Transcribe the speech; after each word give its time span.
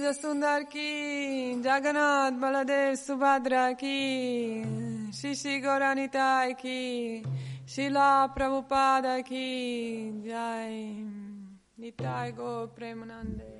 Raja 0.00 0.14
Sundar 0.14 0.64
ki, 0.70 1.60
Jagannath 1.62 2.40
Baladev 2.40 2.96
Subhadra 2.96 3.76
ki, 3.76 4.64
Shishi 5.12 5.60
Goranitai 5.62 6.56
ki, 6.56 7.22
Shila 7.66 8.32
Prabhupada 8.34 9.22
ki, 9.22 10.12
Jai, 10.26 11.04
Nitai 11.78 12.34
Go 12.34 12.70
Premanande. 12.74 13.59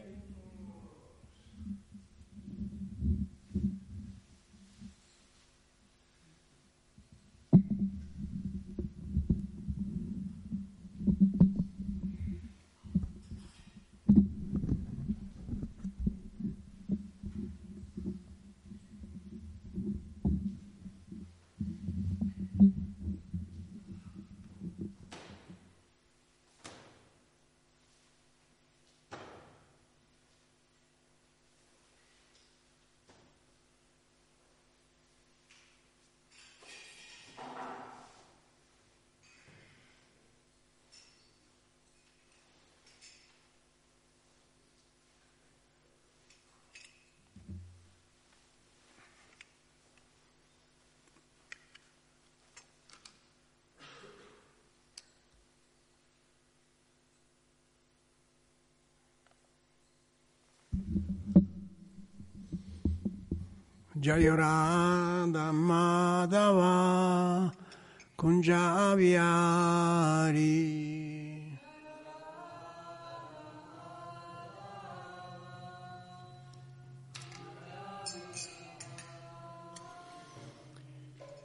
Jayurada 64.00 65.52
Madhava 65.52 67.52
Kunjaviari 68.16 69.20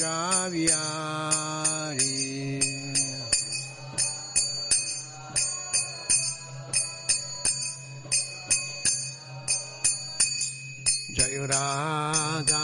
Vanachari 0.05 0.69
Jayurada 11.17 12.45
Madhava 12.45 12.63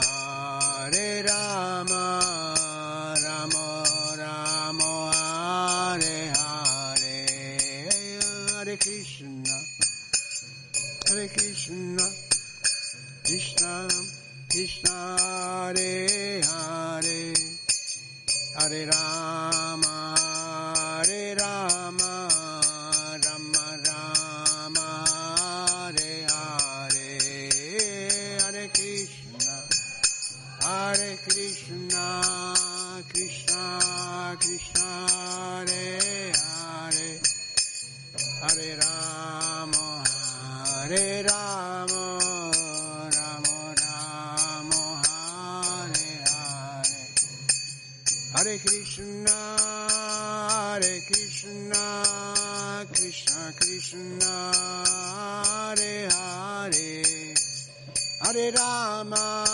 Krishna, 14.51 15.15
Hare 15.71 16.41
Hare, 16.43 17.33
Hare 18.57 18.85
Rama, 18.85 19.20
Krishna 53.91 54.51
Hare 55.75 56.07
Hare, 56.07 57.03
Hare 58.21 58.51
Rama, 58.51 59.50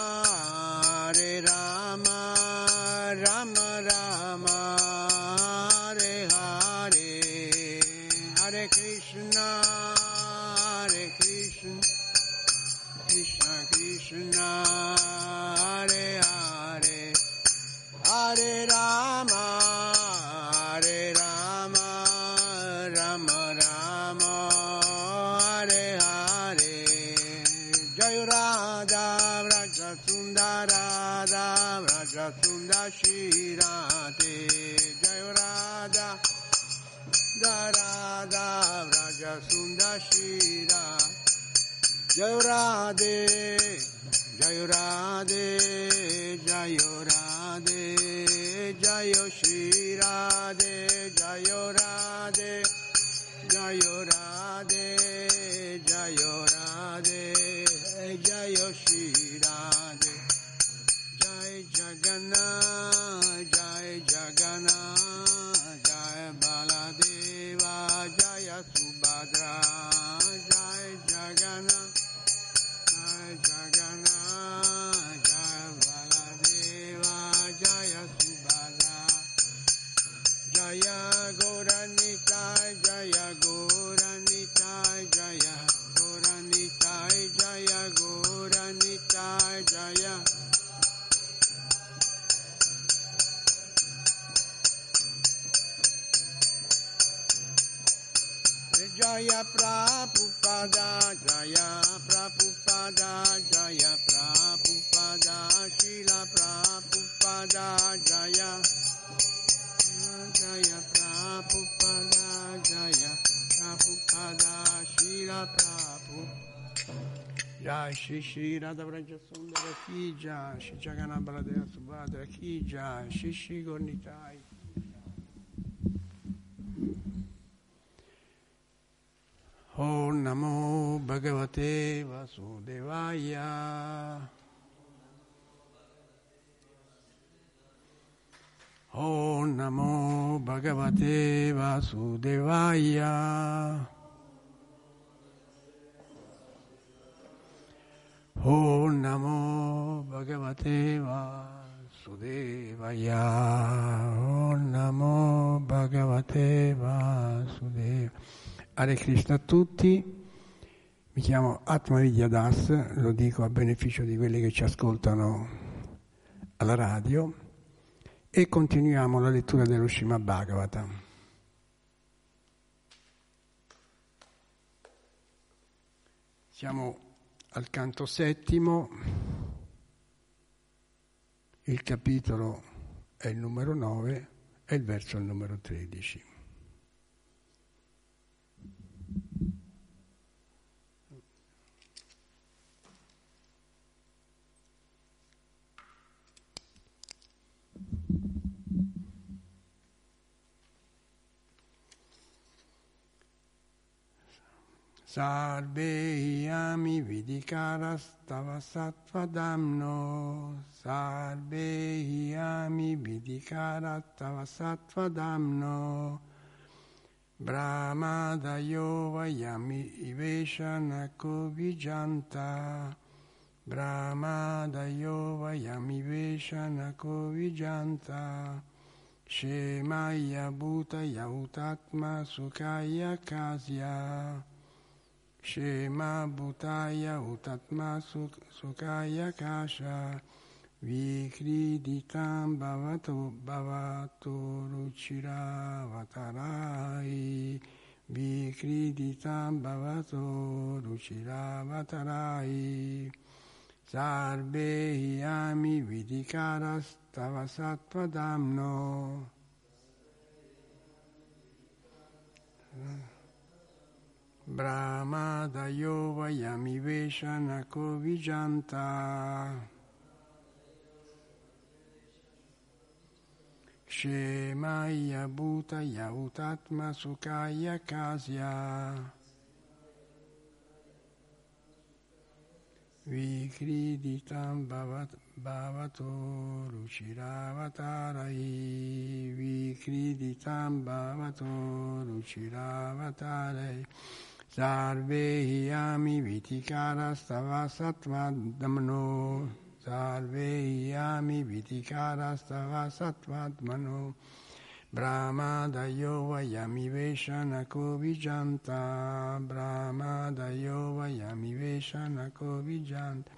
Jai 117.67 117.91
Shri 117.91 118.21
Shri 118.21 118.59
Radha 118.59 118.83
Vraja 118.85 119.19
Sundara 119.27 119.75
Ki 119.85 120.15
Jai, 120.17 120.55
Shri 120.57 120.77
Jagannath 120.79 121.19
Baladeva 121.19 121.67
Subhadra 121.67 122.25
Ki 122.31 122.61
Jai, 122.61 123.09
Shri 123.09 123.33
Shri 123.33 123.61
Gornitai. 123.61 124.37
Om 129.77 130.23
Namo 130.23 131.05
Bhagavate 131.05 132.05
Vasudevaya. 132.05 133.49
Om 138.93 139.57
Namo 139.57 140.39
Bhagavate 140.41 141.51
Vasudevaya. 141.51 143.11
Om 148.39 149.01
Namo 149.01 150.03
Bhagavate 150.03 150.99
Vasudevaya. 150.99 152.45
Om 154.15 154.69
Namo 154.69 155.59
Bhagavate 155.65 156.75
Vasudevaya. 156.75 158.11
Hare 158.75 158.93
Krishna 158.93 159.35
a 159.35 159.39
tutti, 159.39 160.03
mi 161.13 161.21
chiamo 161.21 161.61
Atma 161.63 161.99
Vidya 161.99 162.27
Das, 162.27 162.69
lo 162.97 163.11
dico 163.11 163.43
a 163.43 163.49
beneficio 163.49 164.03
di 164.03 164.15
quelli 164.15 164.39
che 164.39 164.51
ci 164.51 164.63
ascoltano 164.63 165.47
alla 166.57 166.75
radio 166.75 167.33
e 168.29 168.47
continuiamo 168.47 169.19
la 169.19 169.29
lettura 169.29 169.63
dello 169.63 169.87
Srimad 169.87 170.21
Bhagavata. 170.21 170.87
Siamo 176.49 177.06
al 177.57 177.71
canto 177.71 178.05
settimo, 178.05 178.87
il 181.63 181.81
capitolo 181.81 182.61
è 183.17 183.29
il 183.29 183.37
numero 183.37 183.73
9 183.73 184.27
e 184.63 184.75
il 184.75 184.83
verso 184.83 185.17
è 185.17 185.19
il 185.19 185.25
numero 185.25 185.57
13. 185.59 186.36
Sarve 205.17 206.45
yami 206.45 207.01
vidikarastava 207.01 208.61
sattvadamno 208.61 210.61
Sarve 210.69 212.29
yami 212.29 212.93
vidikarastava 212.95 214.45
sattvadamno 214.45 216.19
Brahmadayo 217.41 219.17
vayami 219.17 219.89
iveshana 220.05 221.09
kovijanta 221.17 222.93
Brahmadayo 223.65 225.41
vayami 225.41 225.97
iveshana 225.97 226.93
kovijanta 226.93 228.61
Shemaya 229.25 230.51
bhuta 230.51 231.01
yautatma 231.01 232.23
sukaya 232.23 233.17
kasya 233.25 234.43
Shema 235.47 236.27
bhutaya 236.27 237.21
utatma 237.21 238.03
sukaya 238.51 239.31
kasha 239.31 240.19
Vikriditam 240.83 242.59
bhavato 242.59 243.31
bhavato 243.45 244.67
ruchira 244.67 245.87
vatarai 245.87 247.61
Vikriditam 248.11 249.61
bhavato 249.63 250.81
ruchira 250.83 251.63
vatarai 251.63 253.09
Sarve 253.89 255.19
yami 255.23 255.81
vidikaras 255.81 256.97
sattva-damno 257.15 259.23
Brahma 262.75 262.77
dayo 262.77 263.16
vayami 266.15 266.79
veshanako 266.79 267.99
vijanta. 267.99 269.51
Shemaya 273.89 275.27
bhuta 275.27 275.83
yautatma 275.83 276.93
sukaya 276.93 277.79
kasya. 277.85 278.95
Vikriditam 283.07 284.67
bhavato 284.67 286.11
ruchiravatarai 286.71 289.33
Vikriditam 289.35 290.83
bhavato 290.83 291.45
ruchiravatarai 292.07 293.85
Sarve 294.57 295.67
yami 295.69 296.19
vitikara 296.19 297.15
stava 297.15 297.69
damno 298.57 299.47
Sarve 299.85 300.89
yami 300.89 301.43
vitikara 301.43 302.35
stava 302.35 302.89
sattvadmano 302.89 304.15
Brahma 304.91 305.69
dayo 305.71 306.29
vayami 306.29 306.89
veshanako 306.89 307.99
vijanta. 307.99 309.37
Brahma 309.47 310.33
dayo 310.33 310.95
vayami 310.97 311.53
veshanako 311.53 312.63
vijanta. 312.65 313.29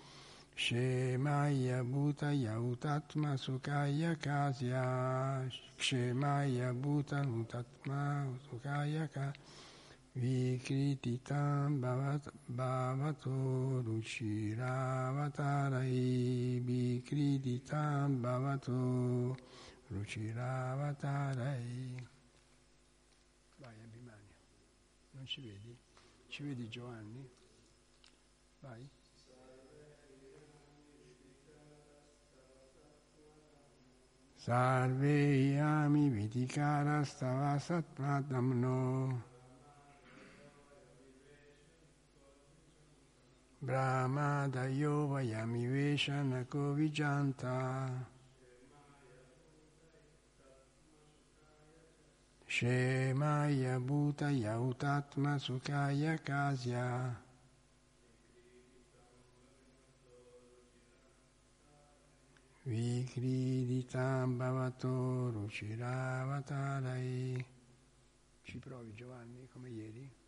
Shemaya 0.56 1.84
bhuta 1.84 2.32
yautatma 2.32 3.36
sukaya 3.36 4.16
kasya. 4.16 5.52
Shemaya 5.78 6.72
bhuta 6.74 7.28
utatma 7.28 8.24
Vikrititam 10.20 11.80
bhavato 11.80 13.32
ruchiravatarai 13.86 16.60
Vikrititam 16.60 18.20
bhavato 18.20 19.38
ruchiravatarai 19.88 21.96
Vai 23.60 23.80
Abhimanyu, 23.80 24.36
non 25.12 25.26
ci 25.26 25.40
vedi? 25.40 25.78
Ci 26.28 26.44
vedi 26.44 26.68
Giovanni? 26.68 27.30
Vai. 28.60 28.90
Sarve 34.36 35.56
yami 35.56 36.10
vitikara 36.10 37.06
stava 37.06 37.58
satmadamno 37.58 39.38
Brahma 43.70 44.50
dayo 44.50 45.06
vayami 45.14 45.70
veshanako 45.70 46.74
vijanta 46.74 47.86
Shemaya 52.48 53.78
bhuta 53.78 54.34
yautatma 54.34 55.38
sukaya 55.38 56.18
kasya 56.18 57.14
Vikriditam 62.66 64.34
bhavato 64.40 65.30
ruchiravatarai 65.30 67.46
Ci 68.42 68.58
provi 68.58 68.94
Giovanni 68.98 69.48
come 69.54 69.70
ieri? 69.70 70.19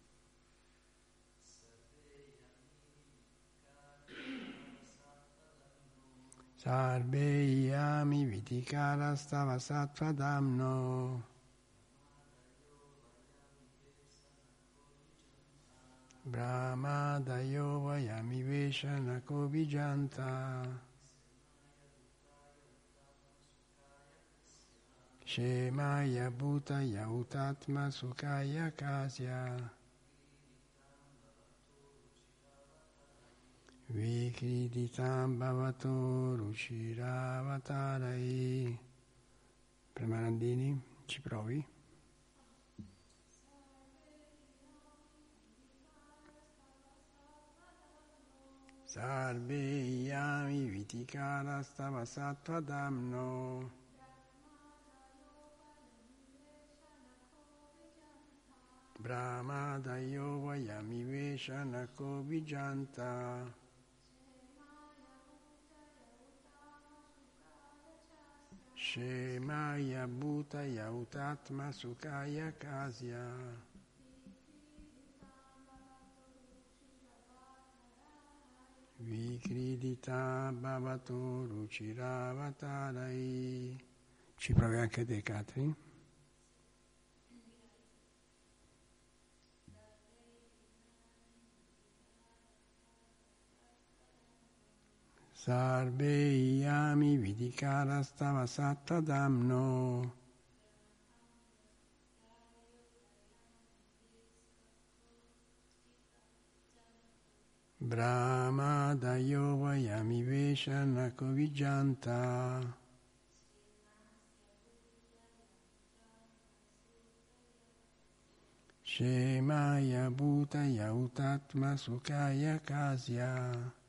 Sarve 6.62 7.66
yami 7.74 8.26
vitikara 8.26 9.18
stava 9.18 9.58
sattvadamno 9.58 11.24
Brahma 16.24 17.20
dayo 17.26 17.82
vayami 17.82 18.44
veshanako 18.44 19.50
vijanta. 19.50 20.62
Shemaya 25.26 26.30
bhuta 26.30 26.84
yautatma 26.84 27.90
sukaya 27.92 28.70
kasya 28.78 29.58
Vikriditam 33.94 35.38
bhavato 35.38 36.38
ruchiravatarai. 36.38 38.80
Premarandini, 39.94 40.82
ci 41.06 41.20
provi? 41.20 41.62
Sarve 48.86 49.60
yami 50.08 50.70
vitikara 50.70 51.62
stava 51.62 52.06
sattvadamno 52.06 53.70
Brahma 59.00 59.80
dayo 59.84 60.40
vayami 60.40 61.04
veshanako 61.04 62.24
vijanta 62.28 63.60
Shemaya 68.92 70.04
bhuta 70.06 70.68
yautatma 70.68 71.72
sukaya 71.72 72.52
kasya 72.60 73.24
Vikridita 79.00 80.52
bhavato 80.62 81.48
ruchiravatarai 81.48 83.80
Ci 84.36 84.54
provi 84.54 84.76
anche 84.76 85.06
dei 85.06 85.22
Catri? 85.22 85.74
Sarve 95.42 96.38
yami 96.62 97.18
vidikara 97.18 98.04
stava 98.04 98.46
sattadamno 98.46 100.06
Brahma 107.80 108.94
dayo 109.02 109.58
vayami 109.58 110.22
veshanako 110.22 111.34
vijanta 111.34 112.62
Shemaya 118.86 120.14
Bhutaya 120.14 120.94
Utatma 120.94 121.74
Sukaya 121.74 122.62
Kasya 122.62 123.81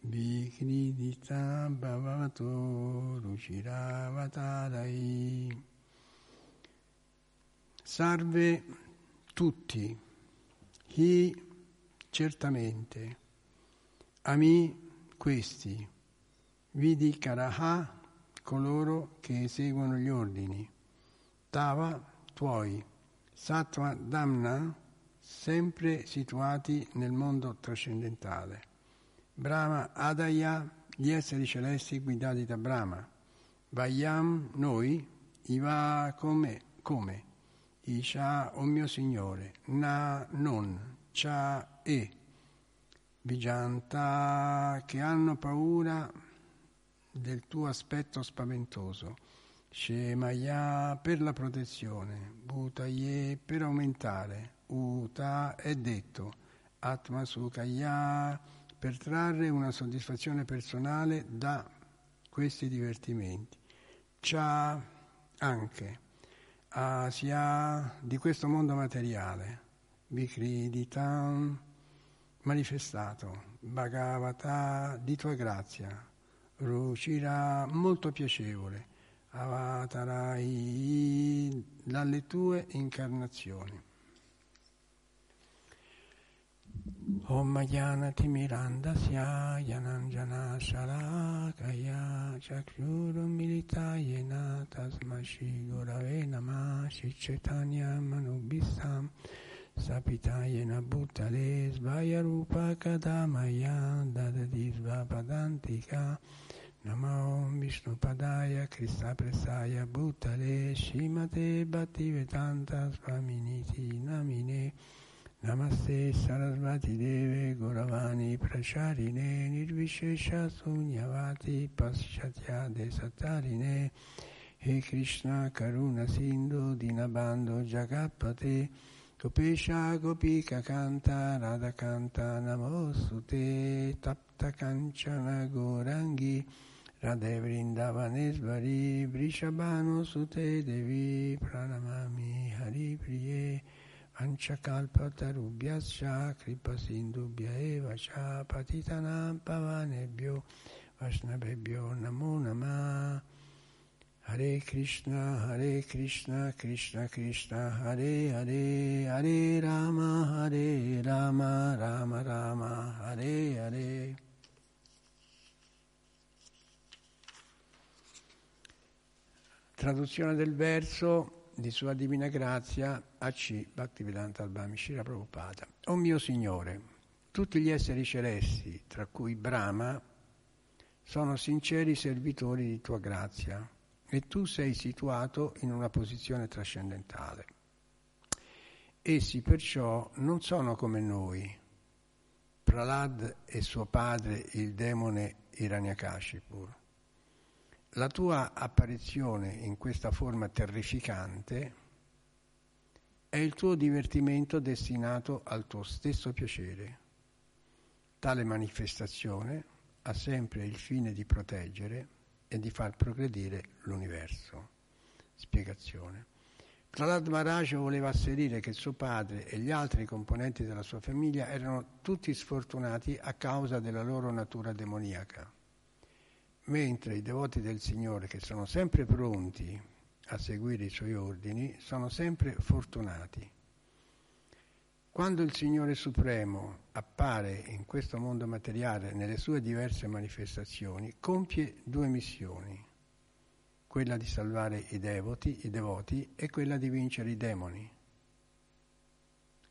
Vikridita 0.00 1.68
Bhavato 1.68 3.18
Ruciravatarai. 3.20 5.62
Salve 7.82 8.64
tutti, 9.32 9.98
chi 10.86 11.34
certamente, 12.10 13.16
ami 14.22 14.90
questi, 15.16 15.88
vidi 16.72 17.18
Karaha 17.18 18.00
coloro 18.42 19.16
che 19.20 19.44
eseguono 19.44 19.96
gli 19.96 20.08
ordini, 20.08 20.68
Tava 21.50 22.02
tuoi, 22.32 22.84
Sattva 23.32 23.94
Damna 23.94 24.74
sempre 25.18 26.06
situati 26.06 26.86
nel 26.92 27.12
mondo 27.12 27.56
trascendentale. 27.58 28.72
Brahma 29.36 29.90
Adaya, 29.92 30.64
gli 30.96 31.10
esseri 31.10 31.44
celesti 31.44 31.98
guidati 31.98 32.44
da 32.44 32.56
Brahma. 32.56 33.04
Vayam, 33.70 34.50
noi, 34.54 35.04
Iva 35.46 36.14
come, 36.16 36.60
come. 36.82 37.24
Isha, 37.86 38.54
o 38.54 38.60
oh 38.60 38.62
mio 38.62 38.86
Signore, 38.86 39.54
Na, 39.64 40.24
non, 40.30 40.98
Cha, 41.10 41.82
e. 41.82 42.10
Vijanta, 43.22 44.80
che 44.86 45.00
hanno 45.00 45.36
paura 45.36 46.08
del 47.10 47.48
tuo 47.48 47.66
aspetto 47.66 48.22
spaventoso. 48.22 49.16
Shemaya, 49.68 50.96
per 51.02 51.20
la 51.20 51.32
protezione. 51.32 52.30
Bhutaye, 52.40 53.36
per 53.36 53.62
aumentare. 53.62 54.52
Uta, 54.66 55.56
è 55.56 55.74
detto. 55.74 56.32
Atma 56.78 57.24
Sukaya, 57.24 58.38
per 58.84 58.98
trarre 58.98 59.48
una 59.48 59.70
soddisfazione 59.70 60.44
personale 60.44 61.24
da 61.26 61.66
questi 62.28 62.68
divertimenti. 62.68 63.56
Cha 64.20 64.78
anche, 65.38 66.00
Asia 66.68 67.96
di 67.98 68.18
questo 68.18 68.46
mondo 68.46 68.74
materiale, 68.74 69.60
Vikriditam 70.08 71.58
manifestato, 72.42 73.56
Bhagavata 73.58 75.00
di 75.02 75.16
tua 75.16 75.32
grazia, 75.32 76.06
Rucira 76.56 77.64
molto 77.64 78.12
piacevole, 78.12 78.86
Avatarai 79.30 80.44
dalle 81.84 82.26
tue 82.26 82.66
incarnazioni. 82.72 83.92
Om 87.26 87.56
Jnana 87.56 88.12
Timirandasya 88.12 89.64
Jananjana 89.66 90.58
Shalakaya 90.60 92.38
Chakshurum 92.38 93.38
Militayena 93.38 94.66
Tasmashi 94.68 95.66
Gurave 95.66 96.28
Nama 96.28 96.86
Shichetanya 96.90 97.98
Manubhisam 97.98 99.08
Sapitayena 99.80 100.82
Bhutale 100.82 101.72
Svaya 101.72 102.22
Rupa 102.22 102.76
Kadamaya 102.78 104.04
Dadadisva 104.12 105.06
Padantika 105.08 106.18
Namo 106.86 107.48
Vishnu 107.58 107.96
Padaya 107.96 108.68
Krista 108.68 109.16
Presaya 109.16 109.86
Bhutale 109.86 110.76
Shimate 110.76 111.64
Bhaktivedanta 111.64 112.92
Svaminiti 112.92 114.04
Namine 114.04 114.72
Namaste 115.44 116.10
Sarasvati 116.14 116.96
Deve 116.96 117.54
Goravani 117.58 118.38
Pracharine 118.38 119.50
Nirvishesha 119.50 120.50
Sunyavati 120.50 121.68
Paschatya 121.68 122.72
Desatarine 122.72 123.90
He 124.56 124.80
Krishna 124.80 125.50
Karuna 125.52 126.08
Sindhu 126.08 126.74
Dinabando 126.76 127.62
Jagapate 127.62 128.70
Gopesha 129.22 129.98
Gopika 130.00 130.62
Kanta 130.64 131.38
Radha 131.38 131.72
Kanta 131.72 132.40
Namosute 132.40 133.98
Tapta 133.98 134.50
Kanchana 134.50 135.46
Gorangi 135.52 136.42
Radhe 137.02 137.38
Vrindavanesvari 137.42 139.06
Vrishabhanu 139.12 140.06
Sute 140.06 140.64
Devi 140.64 141.36
Pranamami 141.36 142.50
Hari 142.56 142.96
Priye 142.96 143.60
Anchakalpatarubhyascha 144.20 146.34
kripasindubhya 146.38 147.52
eva 147.58 147.96
cha 147.96 148.44
patitanam 148.46 149.40
pavanebhyo 149.40 150.42
vaishnavebhyo 151.00 151.94
namo 152.00 152.38
namah 152.38 153.20
Hare 154.26 154.60
Krishna, 154.64 155.38
Hare 155.46 155.82
Krishna, 155.82 156.54
Krishna 156.56 157.08
Krishna, 157.08 157.70
Hare 157.82 158.30
Hare, 158.30 159.04
Hare 159.04 159.60
Rama, 159.60 160.48
Hare 160.48 161.02
Rama, 161.04 161.76
Rama 161.78 162.22
Rama, 162.22 162.94
Hare 163.02 163.58
Hare. 163.58 164.16
Traduzione 169.74 170.34
del 170.34 170.54
verso 170.54 171.43
di 171.56 171.70
Sua 171.70 171.94
Divina 171.94 172.28
Grazia 172.28 173.02
A.C. 173.18 173.66
Bhaktivedanta 173.72 174.42
Albami 174.42 174.76
Shira 174.76 175.02
Prabhupada. 175.02 175.66
O 175.86 175.96
mio 175.96 176.18
Signore, 176.18 176.80
tutti 177.30 177.60
gli 177.60 177.70
esseri 177.70 178.04
celesti, 178.04 178.82
tra 178.86 179.06
cui 179.06 179.34
Brahma, 179.34 180.00
sono 181.02 181.36
sinceri 181.36 181.94
servitori 181.94 182.68
di 182.68 182.80
Tua 182.80 182.98
grazia 182.98 183.68
e 184.06 184.20
Tu 184.20 184.44
sei 184.44 184.74
situato 184.74 185.54
in 185.60 185.72
una 185.72 185.90
posizione 185.90 186.48
trascendentale. 186.48 187.46
Essi 189.02 189.42
perciò 189.42 190.10
non 190.16 190.40
sono 190.40 190.76
come 190.76 191.00
noi, 191.00 191.58
Pralad 192.62 193.36
e 193.44 193.60
suo 193.60 193.84
padre 193.84 194.46
il 194.52 194.74
demone 194.74 195.36
Iranyakashipur 195.50 196.82
la 197.96 198.08
tua 198.08 198.52
apparizione 198.54 199.52
in 199.52 199.76
questa 199.76 200.10
forma 200.10 200.48
terrificante 200.48 201.82
è 203.28 203.36
il 203.36 203.54
tuo 203.54 203.76
divertimento 203.76 204.58
destinato 204.58 205.42
al 205.44 205.68
tuo 205.68 205.84
stesso 205.84 206.32
piacere. 206.32 206.98
Tale 208.18 208.42
manifestazione 208.42 209.64
ha 210.02 210.12
sempre 210.12 210.66
il 210.66 210.74
fine 210.74 211.12
di 211.12 211.24
proteggere 211.24 212.08
e 212.48 212.58
di 212.58 212.70
far 212.70 212.96
progredire 212.96 213.62
l'universo. 213.82 214.70
Spiegazione. 215.36 216.26
Prahlad 216.90 217.28
Maharaj 217.28 217.74
voleva 217.74 218.08
asserire 218.08 218.58
che 218.58 218.72
suo 218.72 218.92
padre 218.92 219.46
e 219.46 219.58
gli 219.58 219.70
altri 219.70 220.04
componenti 220.04 220.64
della 220.64 220.82
sua 220.82 221.00
famiglia 221.00 221.48
erano 221.48 221.98
tutti 222.02 222.34
sfortunati 222.34 223.16
a 223.20 223.34
causa 223.34 223.78
della 223.78 224.02
loro 224.02 224.32
natura 224.32 224.72
demoniaca 224.72 225.48
mentre 226.66 227.16
i 227.16 227.22
devoti 227.22 227.60
del 227.60 227.80
Signore, 227.80 228.26
che 228.26 228.40
sono 228.40 228.64
sempre 228.64 229.04
pronti 229.04 229.78
a 230.28 230.38
seguire 230.38 230.84
i 230.84 230.90
suoi 230.90 231.14
ordini, 231.14 231.74
sono 231.78 232.08
sempre 232.08 232.54
fortunati. 232.58 233.50
Quando 235.10 235.42
il 235.42 235.54
Signore 235.54 235.94
Supremo 235.94 236.78
appare 236.92 237.62
in 237.68 237.84
questo 237.84 238.18
mondo 238.18 238.46
materiale 238.46 239.12
nelle 239.12 239.36
sue 239.36 239.60
diverse 239.60 240.06
manifestazioni, 240.06 241.16
compie 241.20 241.82
due 241.84 242.08
missioni, 242.08 242.84
quella 243.86 244.16
di 244.16 244.26
salvare 244.26 244.84
i 244.88 244.98
devoti, 244.98 245.66
i 245.66 245.70
devoti 245.70 246.32
e 246.34 246.50
quella 246.50 246.78
di 246.78 246.88
vincere 246.88 247.30
i 247.30 247.36
demoni. 247.36 247.88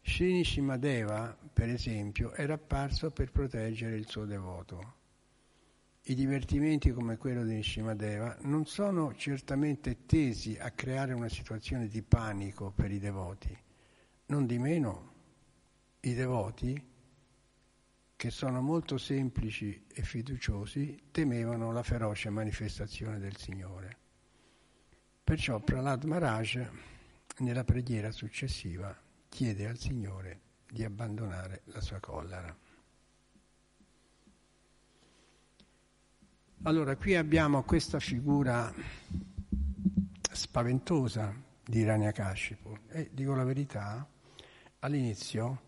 Shini 0.01 0.45
Shimadeva, 0.45 1.35
per 1.51 1.69
esempio, 1.69 2.33
era 2.33 2.53
apparso 2.53 3.11
per 3.11 3.31
proteggere 3.31 3.95
il 3.95 4.07
suo 4.07 4.25
devoto 4.25 5.01
i 6.07 6.15
divertimenti 6.15 6.91
come 6.91 7.15
quello 7.17 7.45
di 7.45 7.53
Nishimadeva 7.53 8.35
non 8.41 8.65
sono 8.65 9.15
certamente 9.15 10.05
tesi 10.05 10.57
a 10.59 10.71
creare 10.71 11.13
una 11.13 11.29
situazione 11.29 11.87
di 11.87 12.01
panico 12.01 12.71
per 12.71 12.91
i 12.91 12.99
devoti, 12.99 13.57
non 14.25 14.45
di 14.45 14.57
meno 14.57 15.13
i 16.01 16.13
devoti, 16.13 16.91
che 18.17 18.29
sono 18.31 18.61
molto 18.61 18.97
semplici 18.97 19.85
e 19.93 20.01
fiduciosi, 20.01 21.07
temevano 21.11 21.71
la 21.71 21.83
feroce 21.83 22.29
manifestazione 22.29 23.19
del 23.19 23.37
Signore. 23.37 23.97
Perciò 25.23 25.59
Prahlad 25.61 26.03
Maharaj, 26.03 26.67
nella 27.37 27.63
preghiera 27.63 28.11
successiva, 28.11 28.93
chiede 29.29 29.67
al 29.67 29.77
Signore 29.77 30.41
di 30.69 30.83
abbandonare 30.83 31.61
la 31.65 31.79
sua 31.79 31.99
collera. 31.99 32.53
Allora, 36.65 36.95
qui 36.95 37.13
abbiamo 37.13 37.63
questa 37.63 37.99
figura 37.99 38.73
spaventosa 40.31 41.35
di 41.61 41.79
Hiranyakashipu 41.79 42.77
e 42.87 43.09
dico 43.11 43.35
la 43.35 43.43
verità, 43.43 44.07
all'inizio, 44.79 45.61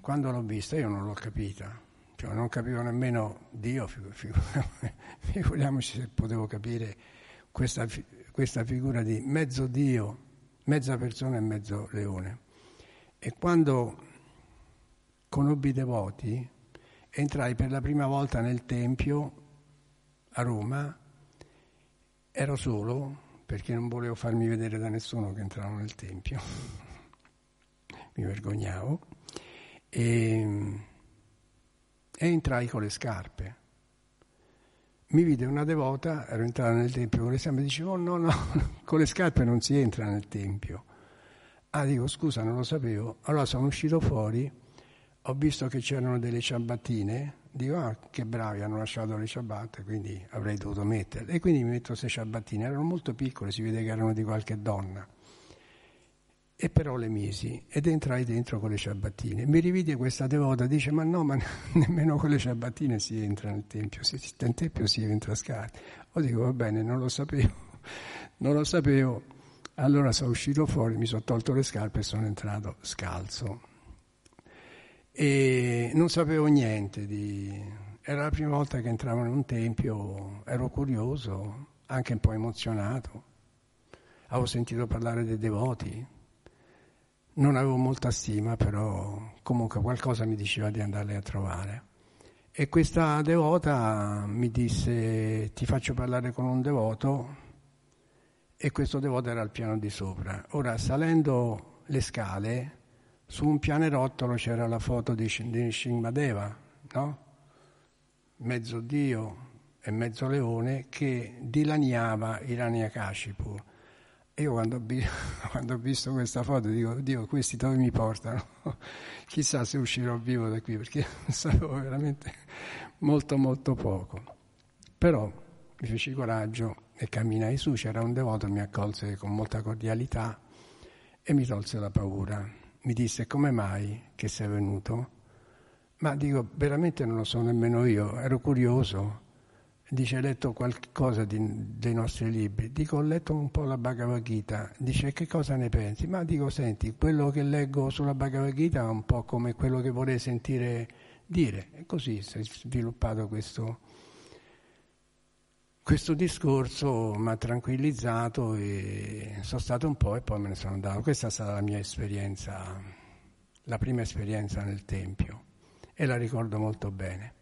quando 0.00 0.32
l'ho 0.32 0.42
vista, 0.42 0.76
io 0.76 0.88
non 0.88 1.04
l'ho 1.04 1.12
capita, 1.12 1.80
cioè 2.16 2.34
non 2.34 2.48
capivo 2.48 2.82
nemmeno 2.82 3.46
Dio, 3.50 3.86
figuriamoci 5.20 6.00
se 6.00 6.08
potevo 6.12 6.48
capire 6.48 6.96
questa, 7.52 7.86
questa 8.32 8.64
figura 8.64 9.04
di 9.04 9.20
mezzo 9.20 9.68
Dio, 9.68 10.18
mezza 10.64 10.96
persona 10.96 11.36
e 11.36 11.40
mezzo 11.40 11.88
leone. 11.92 12.38
E 13.20 13.32
quando 13.38 13.96
conobbi 15.28 15.68
i 15.68 15.72
devoti, 15.72 16.50
entrai 17.08 17.54
per 17.54 17.70
la 17.70 17.80
prima 17.80 18.08
volta 18.08 18.40
nel 18.40 18.64
Tempio 18.66 19.41
a 20.34 20.42
Roma, 20.42 20.96
ero 22.30 22.56
solo 22.56 23.30
perché 23.44 23.74
non 23.74 23.88
volevo 23.88 24.14
farmi 24.14 24.46
vedere 24.46 24.78
da 24.78 24.88
nessuno 24.88 25.32
che 25.32 25.40
entravo 25.40 25.76
nel 25.76 25.94
Tempio, 25.94 26.40
mi 28.14 28.24
vergognavo, 28.24 29.00
e, 29.90 30.80
e 32.16 32.26
entrai 32.26 32.66
con 32.66 32.80
le 32.80 32.88
scarpe. 32.88 33.56
Mi 35.08 35.24
vide 35.24 35.44
una 35.44 35.64
devota, 35.64 36.26
ero 36.26 36.42
entrato 36.44 36.76
nel 36.76 36.90
Tempio 36.90 37.20
con 37.22 37.32
le 37.32 37.38
scarpe 37.38 37.60
dicevo 37.60 37.92
oh, 37.92 37.96
no, 37.96 38.16
no, 38.16 38.32
con 38.84 38.98
le 38.98 39.04
scarpe 39.06 39.44
non 39.44 39.60
si 39.60 39.76
entra 39.76 40.06
nel 40.06 40.28
Tempio. 40.28 40.84
Ah, 41.70 41.84
dico 41.84 42.06
scusa, 42.06 42.42
non 42.42 42.56
lo 42.56 42.62
sapevo. 42.62 43.18
Allora 43.22 43.44
sono 43.44 43.66
uscito 43.66 44.00
fuori, 44.00 44.50
ho 45.20 45.34
visto 45.34 45.66
che 45.68 45.80
c'erano 45.80 46.18
delle 46.18 46.40
ciabattine 46.40 47.40
dico 47.52 47.76
ah 47.76 47.96
che 48.10 48.24
bravi 48.24 48.62
hanno 48.62 48.78
lasciato 48.78 49.16
le 49.16 49.26
ciabatte 49.26 49.82
quindi 49.84 50.24
avrei 50.30 50.56
dovuto 50.56 50.82
metterle. 50.84 51.32
E 51.32 51.40
quindi 51.40 51.62
mi 51.62 51.70
metto 51.70 51.88
queste 51.88 52.08
ciabattine. 52.08 52.64
Erano 52.64 52.82
molto 52.82 53.14
piccole 53.14 53.50
si 53.50 53.62
vede 53.62 53.82
che 53.82 53.90
erano 53.90 54.12
di 54.12 54.22
qualche 54.22 54.60
donna. 54.60 55.06
E 56.54 56.70
però 56.70 56.96
le 56.96 57.08
misi 57.08 57.64
ed 57.68 57.86
entrai 57.86 58.24
dentro 58.24 58.60
con 58.60 58.70
le 58.70 58.76
ciabattine. 58.76 59.46
Mi 59.46 59.60
rivide 59.60 59.96
questa 59.96 60.26
devota 60.26 60.66
dice 60.66 60.90
ma 60.92 61.02
no 61.04 61.24
ma 61.24 61.36
nemmeno 61.74 62.16
con 62.16 62.30
le 62.30 62.38
ciabattine 62.38 62.98
si 62.98 63.22
entra 63.22 63.50
nel 63.50 63.66
tempio 63.66 64.02
si, 64.02 64.18
nel 64.38 64.54
tempio 64.54 64.86
si 64.86 65.02
entra 65.02 65.34
scatti 65.34 65.78
o 66.12 66.20
dico 66.20 66.42
va 66.42 66.52
bene 66.52 66.82
non 66.82 66.98
lo 66.98 67.08
sapevo 67.08 67.52
non 68.38 68.54
lo 68.54 68.64
sapevo. 68.64 69.22
Allora 69.76 70.12
sono 70.12 70.30
uscito 70.30 70.66
fuori 70.66 70.96
mi 70.96 71.06
sono 71.06 71.22
tolto 71.22 71.52
le 71.52 71.62
scarpe 71.62 72.00
e 72.00 72.02
sono 72.02 72.26
entrato 72.26 72.76
scalzo 72.80 73.70
e 75.12 75.90
non 75.94 76.08
sapevo 76.08 76.46
niente 76.46 77.06
di... 77.06 77.80
Era 78.04 78.22
la 78.22 78.30
prima 78.30 78.56
volta 78.56 78.80
che 78.80 78.88
entravo 78.88 79.20
in 79.20 79.28
un 79.28 79.44
tempio, 79.44 80.42
ero 80.44 80.68
curioso, 80.70 81.66
anche 81.86 82.14
un 82.14 82.18
po' 82.18 82.32
emozionato. 82.32 83.22
Avevo 84.28 84.46
sentito 84.46 84.86
parlare 84.86 85.22
dei 85.22 85.38
devoti, 85.38 86.04
non 87.34 87.56
avevo 87.56 87.76
molta 87.76 88.10
stima, 88.10 88.56
però 88.56 89.34
comunque 89.42 89.80
qualcosa 89.80 90.24
mi 90.24 90.34
diceva 90.34 90.70
di 90.70 90.80
andarli 90.80 91.14
a 91.14 91.20
trovare. 91.20 91.82
E 92.50 92.68
questa 92.68 93.22
devota 93.22 94.24
mi 94.26 94.50
disse 94.50 95.52
ti 95.54 95.64
faccio 95.64 95.94
parlare 95.94 96.32
con 96.32 96.44
un 96.44 96.60
devoto 96.60 97.36
e 98.56 98.70
questo 98.70 98.98
devoto 98.98 99.30
era 99.30 99.40
al 99.40 99.50
piano 99.50 99.78
di 99.78 99.90
sopra. 99.90 100.44
Ora 100.50 100.76
salendo 100.76 101.82
le 101.86 102.00
scale 102.00 102.80
su 103.32 103.46
un 103.46 103.58
pianerottolo 103.58 104.34
c'era 104.34 104.66
la 104.66 104.78
foto 104.78 105.14
di, 105.14 105.26
di 105.46 105.72
Shinmadeva, 105.72 106.54
no? 106.92 107.18
mezzo 108.36 108.80
dio 108.80 109.36
e 109.80 109.90
mezzo 109.90 110.28
leone, 110.28 110.88
che 110.90 111.38
dilaniava 111.40 112.40
Hiranyakashipu. 112.40 113.56
E 114.34 114.42
io 114.42 114.52
quando 114.52 114.82
quando 115.50 115.72
ho, 115.72 115.78
visto 115.78 116.12
questa 116.12 116.42
foto 116.42 116.68
dico, 116.68 116.92
Dio, 117.00 117.26
questi 117.26 117.56
dove 117.56 117.76
mi 117.76 117.90
portano? 117.90 118.44
Chissà 119.24 119.64
se 119.64 119.78
uscirò 119.78 120.18
vivo 120.18 120.50
da 120.50 120.60
qui, 120.60 120.76
perché 120.76 121.02
sapevo 121.32 121.80
veramente 121.80 122.34
molto 122.98 123.38
molto 123.38 123.74
poco. 123.74 124.22
Però 124.98 125.24
mi 125.24 125.88
feci 125.88 126.12
coraggio 126.12 126.76
e 126.94 127.08
camminai 127.08 127.56
su, 127.56 127.72
c'era 127.72 128.02
un 128.02 128.12
devoto, 128.12 128.46
mi 128.46 128.60
accolse 128.60 129.16
con 129.16 129.34
molta 129.34 129.62
cordialità 129.62 130.38
e 131.22 131.32
mi 131.32 131.46
tolse 131.46 131.78
la 131.78 131.88
paura 131.88 132.60
mi 132.84 132.94
disse 132.94 133.26
come 133.26 133.50
mai 133.50 134.10
che 134.14 134.28
sei 134.28 134.48
venuto? 134.48 135.20
Ma 135.98 136.16
dico, 136.16 136.48
veramente 136.54 137.04
non 137.04 137.16
lo 137.16 137.24
so 137.24 137.40
nemmeno 137.40 137.84
io, 137.84 138.18
ero 138.18 138.40
curioso. 138.40 139.20
Dice, 139.88 140.16
hai 140.16 140.22
letto 140.22 140.52
qualcosa 140.52 141.24
di, 141.24 141.38
dei 141.78 141.94
nostri 141.94 142.30
libri? 142.30 142.72
Dico, 142.72 142.96
ho 142.96 143.02
letto 143.02 143.34
un 143.34 143.50
po' 143.50 143.64
la 143.64 143.76
Bhagavad 143.76 144.22
Gita. 144.22 144.72
Dice, 144.78 145.12
che 145.12 145.28
cosa 145.28 145.54
ne 145.54 145.68
pensi? 145.68 146.06
Ma 146.06 146.24
dico, 146.24 146.48
senti, 146.48 146.94
quello 146.96 147.30
che 147.30 147.42
leggo 147.42 147.90
sulla 147.90 148.14
Bhagavad 148.14 148.54
Gita 148.54 148.80
è 148.80 148.88
un 148.88 149.04
po' 149.04 149.22
come 149.24 149.54
quello 149.54 149.80
che 149.80 149.90
vorrei 149.90 150.18
sentire 150.18 150.88
dire. 151.26 151.68
E 151.74 151.86
così 151.86 152.22
si 152.22 152.38
è 152.38 152.42
sviluppato 152.42 153.28
questo, 153.28 153.80
questo 155.82 156.14
discorso 156.14 157.12
mi 157.16 157.30
ha 157.30 157.36
tranquillizzato 157.36 158.54
e 158.54 159.38
sono 159.40 159.60
stato 159.60 159.88
un 159.88 159.96
po' 159.96 160.14
e 160.14 160.20
poi 160.20 160.38
me 160.38 160.50
ne 160.50 160.54
sono 160.54 160.74
andato. 160.74 161.00
Questa 161.00 161.26
è 161.26 161.30
stata 161.30 161.54
la 161.54 161.60
mia 161.60 161.78
esperienza, 161.78 162.80
la 163.64 163.78
prima 163.78 164.02
esperienza 164.02 164.62
nel 164.62 164.84
Tempio 164.84 165.44
e 165.92 166.06
la 166.06 166.16
ricordo 166.16 166.58
molto 166.58 166.92
bene. 166.92 167.34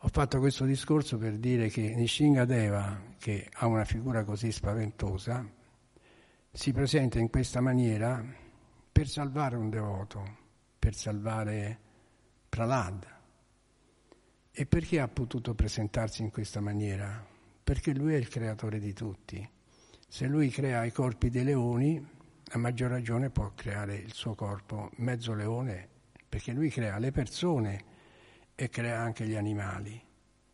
Ho 0.00 0.08
fatto 0.08 0.38
questo 0.38 0.64
discorso 0.64 1.18
per 1.18 1.38
dire 1.38 1.68
che 1.68 1.92
Nishingadeva, 1.94 3.14
che 3.18 3.48
ha 3.52 3.66
una 3.66 3.84
figura 3.84 4.22
così 4.22 4.52
spaventosa, 4.52 5.44
si 6.52 6.72
presenta 6.72 7.18
in 7.18 7.28
questa 7.28 7.60
maniera 7.60 8.24
per 8.92 9.08
salvare 9.08 9.56
un 9.56 9.70
devoto, 9.70 10.36
per 10.78 10.94
salvare 10.94 11.80
Pralad. 12.48 13.14
E 14.52 14.66
perché 14.66 15.00
ha 15.00 15.08
potuto 15.08 15.54
presentarsi 15.54 16.22
in 16.22 16.30
questa 16.30 16.60
maniera? 16.60 17.34
Perché 17.66 17.92
lui 17.92 18.14
è 18.14 18.16
il 18.16 18.28
creatore 18.28 18.78
di 18.78 18.92
tutti. 18.92 19.50
Se 20.06 20.28
lui 20.28 20.50
crea 20.50 20.84
i 20.84 20.92
corpi 20.92 21.30
dei 21.30 21.42
leoni, 21.42 22.00
a 22.50 22.58
maggior 22.58 22.90
ragione 22.90 23.30
può 23.30 23.54
creare 23.56 23.96
il 23.96 24.12
suo 24.12 24.36
corpo 24.36 24.92
mezzo 24.98 25.34
leone, 25.34 25.88
perché 26.28 26.52
lui 26.52 26.70
crea 26.70 26.96
le 26.98 27.10
persone 27.10 27.84
e 28.54 28.68
crea 28.68 29.00
anche 29.00 29.26
gli 29.26 29.34
animali, 29.34 30.00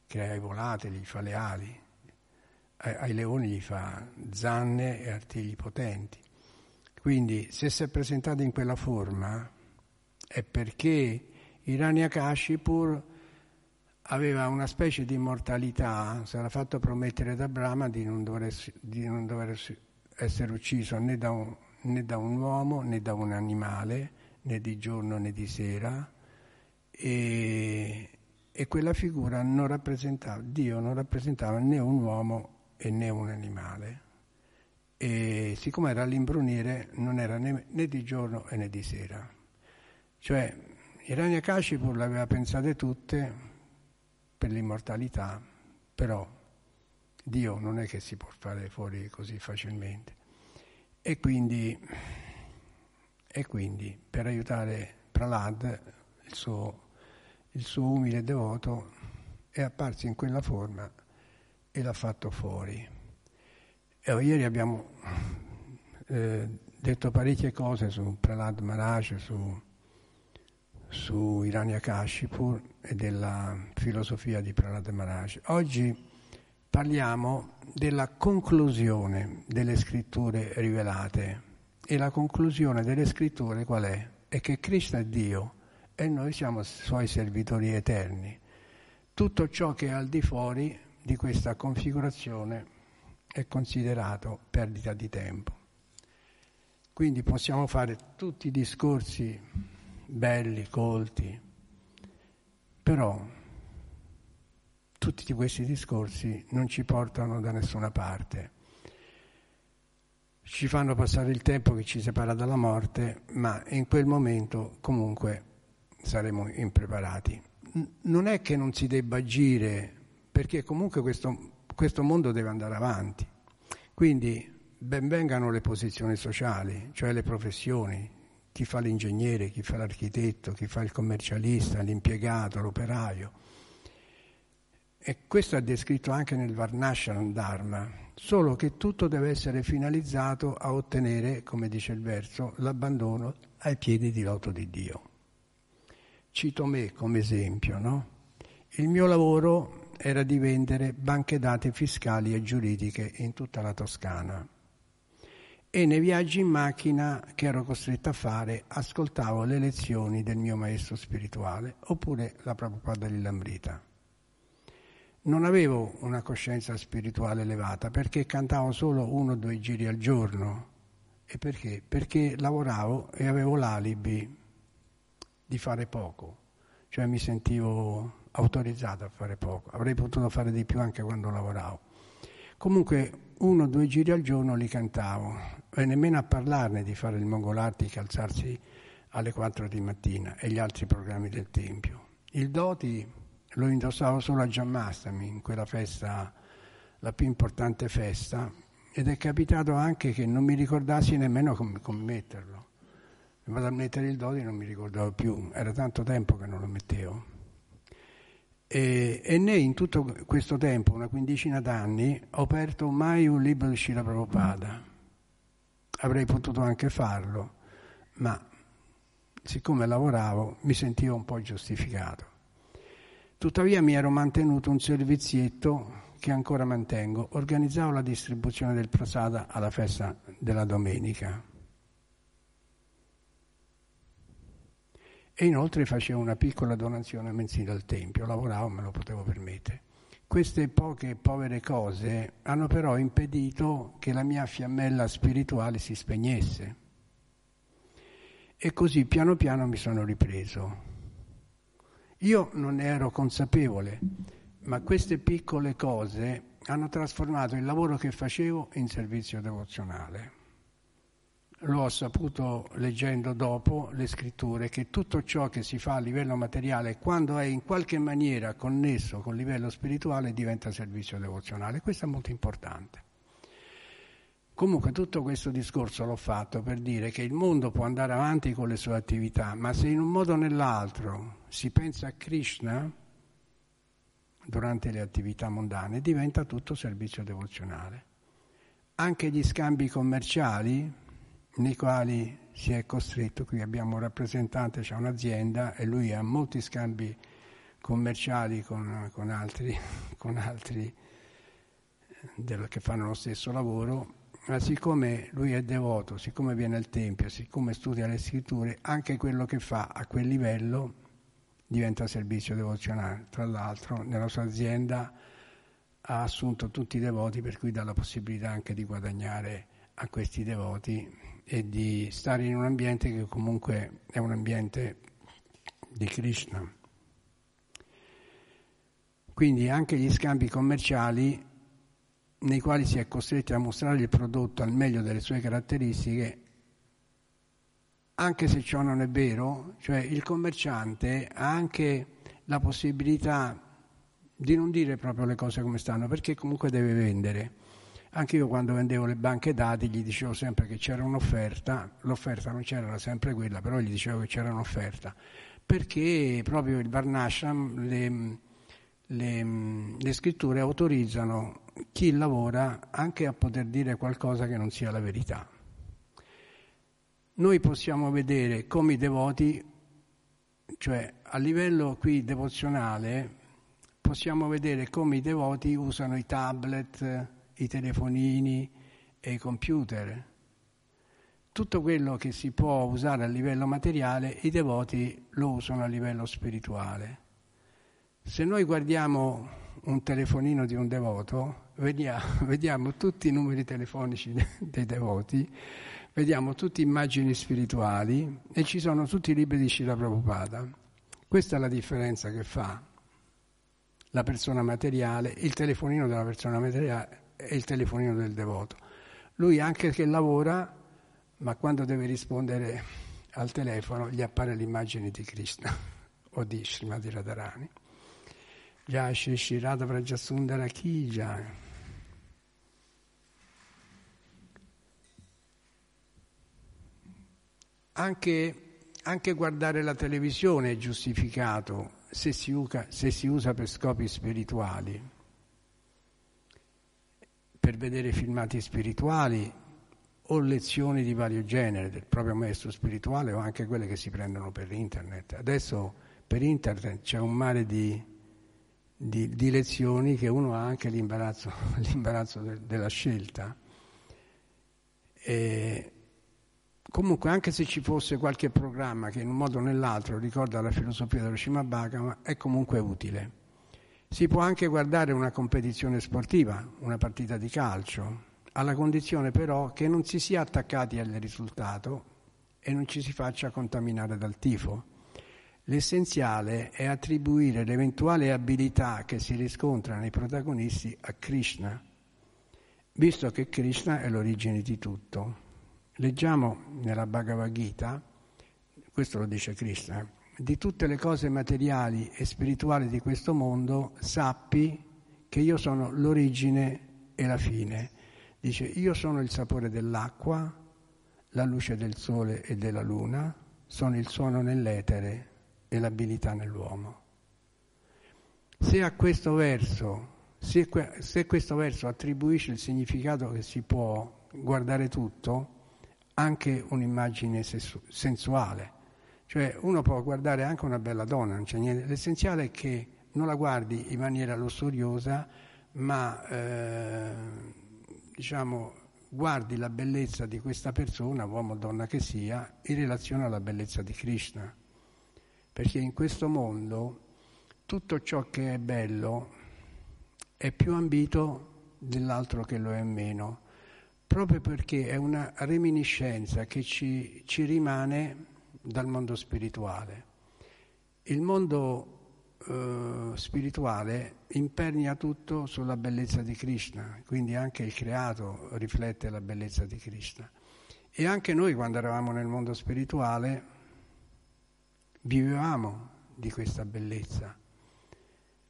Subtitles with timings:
[0.06, 1.80] crea i volatili, gli fa le ali,
[2.78, 6.18] ai leoni gli fa zanne e artigli potenti.
[6.98, 9.50] Quindi se si è presentato in quella forma
[10.26, 11.28] è perché
[11.64, 13.10] Hiranyakashipur
[14.02, 19.06] aveva una specie di immortalità, si era fatto promettere da Brahma di non dover, di
[19.06, 19.58] non dover
[20.16, 24.10] essere ucciso né da, un, né da, un, uomo né da un animale,
[24.42, 26.10] né di giorno né di sera,
[26.90, 28.08] e,
[28.50, 34.00] e quella figura non rappresentava, Dio non rappresentava né un uomo e né un animale.
[34.96, 39.28] E siccome era all'imbrunire non era né, né di giorno né di sera.
[40.18, 40.56] Cioè,
[41.06, 43.51] Hiranyakashipu le aveva pensate tutte,
[44.42, 45.40] per l'immortalità,
[45.94, 46.28] però
[47.22, 50.16] Dio non è che si può fare fuori così facilmente.
[51.00, 51.78] E quindi,
[53.28, 55.80] e quindi per aiutare Pralad,
[56.24, 56.88] il suo,
[57.52, 58.90] il suo umile devoto,
[59.48, 60.90] è apparso in quella forma
[61.70, 62.84] e l'ha fatto fuori.
[64.00, 64.94] E ieri abbiamo
[66.08, 66.48] eh,
[66.80, 69.62] detto parecchie cose su Pralad Maharaj, su
[70.92, 75.40] su Hiranyakashipur e della filosofia di Prahlad Maharaj.
[75.46, 76.10] Oggi
[76.68, 81.42] parliamo della conclusione delle scritture rivelate
[81.86, 84.10] e la conclusione delle scritture qual è?
[84.28, 85.54] È che Cristo è Dio
[85.94, 88.38] e noi siamo suoi servitori eterni.
[89.14, 92.66] Tutto ciò che è al di fuori di questa configurazione
[93.32, 95.58] è considerato perdita di tempo.
[96.92, 99.40] Quindi possiamo fare tutti i discorsi
[100.12, 101.40] belli, colti,
[102.82, 103.26] però
[104.98, 108.50] tutti questi discorsi non ci portano da nessuna parte.
[110.42, 115.44] Ci fanno passare il tempo che ci separa dalla morte, ma in quel momento comunque
[116.02, 117.42] saremo impreparati.
[118.02, 119.94] Non è che non si debba agire,
[120.30, 123.26] perché comunque questo, questo mondo deve andare avanti.
[123.94, 128.20] Quindi benvengano le posizioni sociali, cioè le professioni,
[128.52, 133.32] chi fa l'ingegnere, chi fa l'architetto, chi fa il commercialista, l'impiegato, l'operaio.
[134.98, 140.72] E questo è descritto anche nel Varnashram Dharma, solo che tutto deve essere finalizzato a
[140.72, 145.02] ottenere, come dice il verso, l'abbandono ai piedi di loto di Dio.
[146.30, 148.06] Cito me come esempio, no?
[148.76, 154.46] Il mio lavoro era di vendere banche date fiscali e giuridiche in tutta la Toscana
[155.74, 160.54] e nei viaggi in macchina che ero costretto a fare ascoltavo le lezioni del mio
[160.54, 163.82] maestro spirituale oppure la Prabhupada Lilambrita.
[165.22, 170.66] Non avevo una coscienza spirituale elevata perché cantavo solo uno o due giri al giorno.
[171.24, 171.82] E perché?
[171.88, 174.36] Perché lavoravo e avevo l'alibi
[175.46, 176.36] di fare poco,
[176.90, 179.70] cioè mi sentivo autorizzato a fare poco.
[179.70, 181.80] Avrei potuto fare di più anche quando lavoravo.
[182.58, 187.16] Comunque uno o due giri al giorno li cantavo e nemmeno a parlarne di fare
[187.16, 188.58] il Mongolartic, alzarsi
[189.10, 192.08] alle 4 di mattina e gli altri programmi del Tempio.
[192.32, 193.06] Il Doti
[193.54, 196.32] lo indossavo solo a Giammastami, in quella festa,
[196.98, 198.52] la più importante festa,
[198.92, 202.66] ed è capitato anche che non mi ricordassi nemmeno come, come metterlo.
[203.44, 206.46] Mi vado a mettere il Doti e non mi ricordavo più, era tanto tempo che
[206.46, 207.24] non lo mettevo.
[208.66, 213.68] E, e né in tutto questo tempo, una quindicina d'anni, ho aperto mai un libro
[213.68, 214.90] di Scila Prabhupada
[216.02, 217.54] avrei potuto anche farlo,
[218.14, 218.40] ma
[219.42, 222.30] siccome lavoravo mi sentivo un po' giustificato.
[223.38, 229.70] Tuttavia mi ero mantenuto un servizietto che ancora mantengo, organizzavo la distribuzione del prasada alla
[229.70, 231.42] festa della domenica.
[235.34, 239.82] E inoltre facevo una piccola donazione mensile al Tempio, lavoravo, me lo potevo permettere.
[240.32, 246.76] Queste poche povere cose hanno però impedito che la mia fiammella spirituale si spegnesse.
[248.56, 250.84] E così piano piano mi sono ripreso.
[252.20, 254.00] Io non ne ero consapevole,
[254.60, 260.40] ma queste piccole cose hanno trasformato il lavoro che facevo in servizio devozionale
[261.64, 266.34] lo ho saputo leggendo dopo le scritture, che tutto ciò che si fa a livello
[266.34, 271.80] materiale, quando è in qualche maniera connesso con il livello spirituale, diventa servizio devozionale.
[271.80, 273.10] Questo è molto importante.
[274.54, 278.68] Comunque tutto questo discorso l'ho fatto per dire che il mondo può andare avanti con
[278.68, 282.90] le sue attività, ma se in un modo o nell'altro si pensa a Krishna
[284.44, 288.04] durante le attività mondane, diventa tutto servizio devozionale.
[288.96, 291.00] Anche gli scambi commerciali
[291.56, 296.60] nei quali si è costretto, qui abbiamo un rappresentante, c'è un'azienda e lui ha molti
[296.60, 297.14] scambi
[297.80, 299.76] commerciali con, con altri,
[300.16, 306.54] con altri eh, del, che fanno lo stesso lavoro, ma siccome lui è devoto, siccome
[306.54, 310.94] viene al Tempio, siccome studia le scritture, anche quello che fa a quel livello
[311.66, 313.26] diventa servizio devozionale.
[313.28, 315.12] Tra l'altro nella sua azienda
[316.00, 320.42] ha assunto tutti i devoti per cui dà la possibilità anche di guadagnare a questi
[320.42, 324.98] devoti e di stare in un ambiente che comunque è un ambiente
[325.88, 326.80] di Krishna.
[329.32, 331.50] Quindi anche gli scambi commerciali
[332.38, 336.40] nei quali si è costretti a mostrare il prodotto al meglio delle sue caratteristiche,
[338.14, 342.06] anche se ciò non è vero, cioè il commerciante ha anche
[342.46, 343.60] la possibilità
[344.36, 347.52] di non dire proprio le cose come stanno, perché comunque deve vendere.
[348.14, 352.60] Anche io quando vendevo le banche dati gli dicevo sempre che c'era un'offerta, l'offerta non
[352.60, 355.14] c'era sempre quella, però gli dicevo che c'era un'offerta,
[355.64, 358.38] perché proprio il Varnashram, le,
[359.06, 365.00] le, le scritture autorizzano chi lavora anche a poter dire qualcosa che non sia la
[365.00, 365.48] verità.
[367.34, 369.64] Noi possiamo vedere come i devoti,
[370.76, 373.36] cioè a livello qui devozionale,
[374.02, 378.70] possiamo vedere come i devoti usano i tablet, i telefonini
[379.20, 380.30] e i computer.
[381.52, 386.26] Tutto quello che si può usare a livello materiale, i devoti lo usano a livello
[386.26, 387.20] spirituale.
[388.22, 389.48] Se noi guardiamo
[389.84, 395.48] un telefonino di un devoto, vediamo, vediamo tutti i numeri telefonici dei devoti,
[396.14, 400.68] vediamo tutte immagini spirituali e ci sono tutti i libri di Shila Prabhupada.
[401.28, 402.82] Questa è la differenza che fa
[404.10, 408.76] la persona materiale, il telefonino della persona materiale e il telefonino del devoto.
[409.36, 410.74] Lui anche che lavora,
[411.38, 412.82] ma quando deve rispondere
[413.32, 415.74] al telefono gli appare l'immagine di Krishna
[416.30, 417.68] o di Srimati Radharani.
[418.84, 421.44] Jai Shri Radha Vrajasundara Ki Jai.
[427.94, 434.08] Anche, anche, guardare la televisione è giustificato se si, usa, se si usa per scopi
[434.08, 435.11] spirituali
[437.62, 439.48] per vedere filmati spirituali
[440.20, 444.50] o lezioni di vario genere del proprio maestro spirituale o anche quelle che si prendono
[444.50, 445.34] per internet.
[445.34, 445.94] Adesso
[446.26, 448.04] per internet c'è un mare di,
[448.96, 453.56] di, di lezioni che uno ha anche l'imbarazzo, l'imbarazzo de, della scelta.
[455.24, 455.92] E
[456.82, 460.72] comunque anche se ci fosse qualche programma che in un modo o nell'altro ricorda la
[460.72, 463.41] filosofia dello Shimabhagama è comunque utile.
[464.12, 469.88] Si può anche guardare una competizione sportiva, una partita di calcio, alla condizione però che
[469.88, 472.04] non si sia attaccati al risultato
[472.60, 474.84] e non ci si faccia contaminare dal tifo.
[475.64, 481.82] L'essenziale è attribuire l'eventuale abilità che si riscontra nei protagonisti a Krishna,
[482.92, 485.36] visto che Krishna è l'origine di tutto.
[485.94, 488.02] Leggiamo nella Bhagavad Gita,
[488.92, 490.06] questo lo dice Krishna,
[490.36, 494.82] di tutte le cose materiali e spirituali di questo mondo, sappi
[495.28, 497.90] che io sono l'origine e la fine.
[498.40, 500.52] Dice, io sono il sapore dell'acqua,
[501.30, 503.34] la luce del sole e della luna,
[503.66, 505.28] sono il suono nell'etere
[505.68, 507.00] e l'abilità nell'uomo.
[508.58, 510.68] Se a questo verso, se,
[510.98, 515.60] se questo verso attribuisce il significato che si può guardare tutto,
[516.14, 518.72] anche un'immagine sensuale,
[519.32, 521.40] cioè uno può guardare anche una bella donna.
[521.40, 525.26] L'essenziale è che non la guardi in maniera lussuriosa,
[525.72, 527.14] ma eh,
[528.14, 528.74] diciamo
[529.08, 533.80] guardi la bellezza di questa persona, uomo o donna che sia, in relazione alla bellezza
[533.80, 534.54] di Krishna.
[535.50, 537.00] Perché in questo mondo
[537.64, 539.30] tutto ciò che è bello
[540.36, 543.40] è più ambito dell'altro che lo è meno,
[544.06, 548.31] proprio perché è una reminiscenza che ci, ci rimane
[548.62, 550.10] dal mondo spirituale.
[551.04, 551.98] Il mondo
[552.46, 559.64] eh, spirituale impernia tutto sulla bellezza di Krishna, quindi anche il creato riflette la bellezza
[559.64, 560.30] di Krishna.
[560.90, 563.44] E anche noi quando eravamo nel mondo spirituale
[565.02, 567.36] vivevamo di questa bellezza.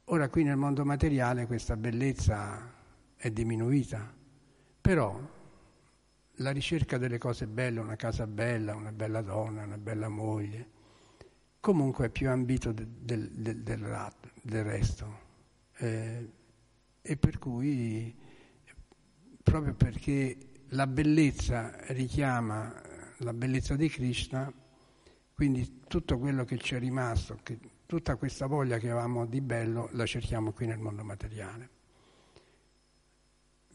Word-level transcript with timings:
Ora 0.06 0.28
qui 0.28 0.42
nel 0.42 0.56
mondo 0.56 0.84
materiale 0.84 1.46
questa 1.46 1.76
bellezza 1.76 2.70
è 3.16 3.30
diminuita, 3.30 4.12
però 4.80 5.18
la 6.36 6.50
ricerca 6.50 6.98
delle 6.98 7.18
cose 7.18 7.46
belle, 7.46 7.80
una 7.80 7.96
casa 7.96 8.26
bella, 8.26 8.74
una 8.74 8.92
bella 8.92 9.20
donna, 9.20 9.64
una 9.64 9.78
bella 9.78 10.08
moglie, 10.08 10.70
comunque 11.60 12.06
è 12.06 12.08
più 12.10 12.28
ambito 12.28 12.72
del, 12.72 12.86
del, 12.86 13.30
del, 13.30 13.82
del, 14.42 14.64
resto. 14.64 15.20
Eh, 15.76 16.30
e 17.02 17.16
per 17.16 17.38
cui, 17.38 18.14
proprio 19.42 19.74
perché 19.74 20.36
la 20.68 20.86
bellezza 20.86 21.76
richiama 21.92 22.90
la 23.18 23.32
bellezza 23.32 23.76
di 23.76 23.88
Krishna, 23.88 24.52
quindi 25.34 25.80
tutto 25.86 26.18
quello 26.18 26.44
che 26.44 26.58
ci 26.58 26.74
è 26.74 26.78
rimasto, 26.78 27.38
che, 27.42 27.58
tutta 27.86 28.16
questa 28.16 28.46
voglia 28.46 28.78
che 28.78 28.90
avevamo 28.90 29.26
di 29.26 29.40
bello, 29.40 29.88
la 29.92 30.06
cerchiamo 30.06 30.52
qui 30.52 30.66
nel 30.66 30.78
mondo 30.78 31.04
materiale. 31.04 31.80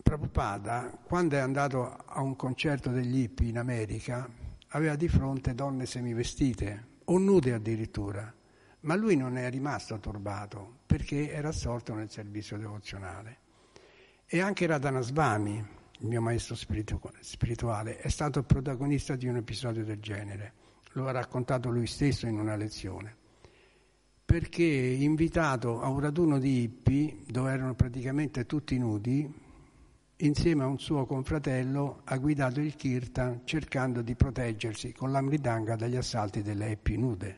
Prabhupada, 0.08 0.98
quando 1.04 1.36
è 1.36 1.40
andato 1.40 1.98
a 2.06 2.22
un 2.22 2.38
concerto 2.38 2.92
degli 2.92 3.24
hippie 3.24 3.50
in 3.50 3.58
America, 3.58 4.26
aveva 4.70 4.96
di 4.96 5.10
fronte 5.10 5.54
donne 5.54 5.86
semivestite, 5.86 6.86
o 7.04 7.18
nude 7.18 7.52
addirittura, 7.52 8.34
ma 8.82 8.96
lui 8.96 9.18
non 9.18 9.36
è 9.36 9.50
rimasto 9.50 10.00
turbato 10.00 10.78
perché 10.86 11.30
era 11.30 11.50
assorto 11.50 11.94
nel 11.94 12.10
servizio 12.10 12.58
devozionale. 12.58 13.40
E 14.26 14.40
anche 14.40 14.66
Radhanasvami, 14.66 15.68
il 16.00 16.08
mio 16.08 16.22
maestro 16.22 16.56
spiritu- 16.56 17.12
spirituale, 17.20 17.98
è 17.98 18.08
stato 18.08 18.44
protagonista 18.44 19.18
di 19.18 19.28
un 19.28 19.36
episodio 19.36 19.84
del 19.84 20.00
genere. 20.00 20.54
Lo 20.94 21.06
ha 21.10 21.12
raccontato 21.12 21.70
lui 21.70 21.86
stesso 21.86 22.28
in 22.28 22.40
una 22.40 22.56
lezione. 22.56 23.14
Perché 24.24 24.64
invitato 24.64 25.82
a 25.82 25.90
un 25.90 26.00
raduno 26.00 26.40
di 26.40 26.62
hippie, 26.62 27.24
dove 27.26 27.52
erano 27.52 27.76
praticamente 27.76 28.46
tutti 28.46 28.78
nudi, 28.78 29.46
insieme 30.18 30.64
a 30.64 30.68
un 30.68 30.80
suo 30.80 31.06
confratello, 31.06 32.02
ha 32.06 32.18
guidato 32.18 32.60
il 32.60 32.76
Kirtan 32.76 33.42
cercando 33.46 34.02
di 34.02 34.16
proteggersi 34.16 34.94
con 34.94 35.12
la 35.12 35.22
Mridanga 35.22 35.76
dagli 35.76 35.96
assalti 35.96 36.42
delle 36.42 36.70
Epi 36.72 36.98
nude. 36.98 37.36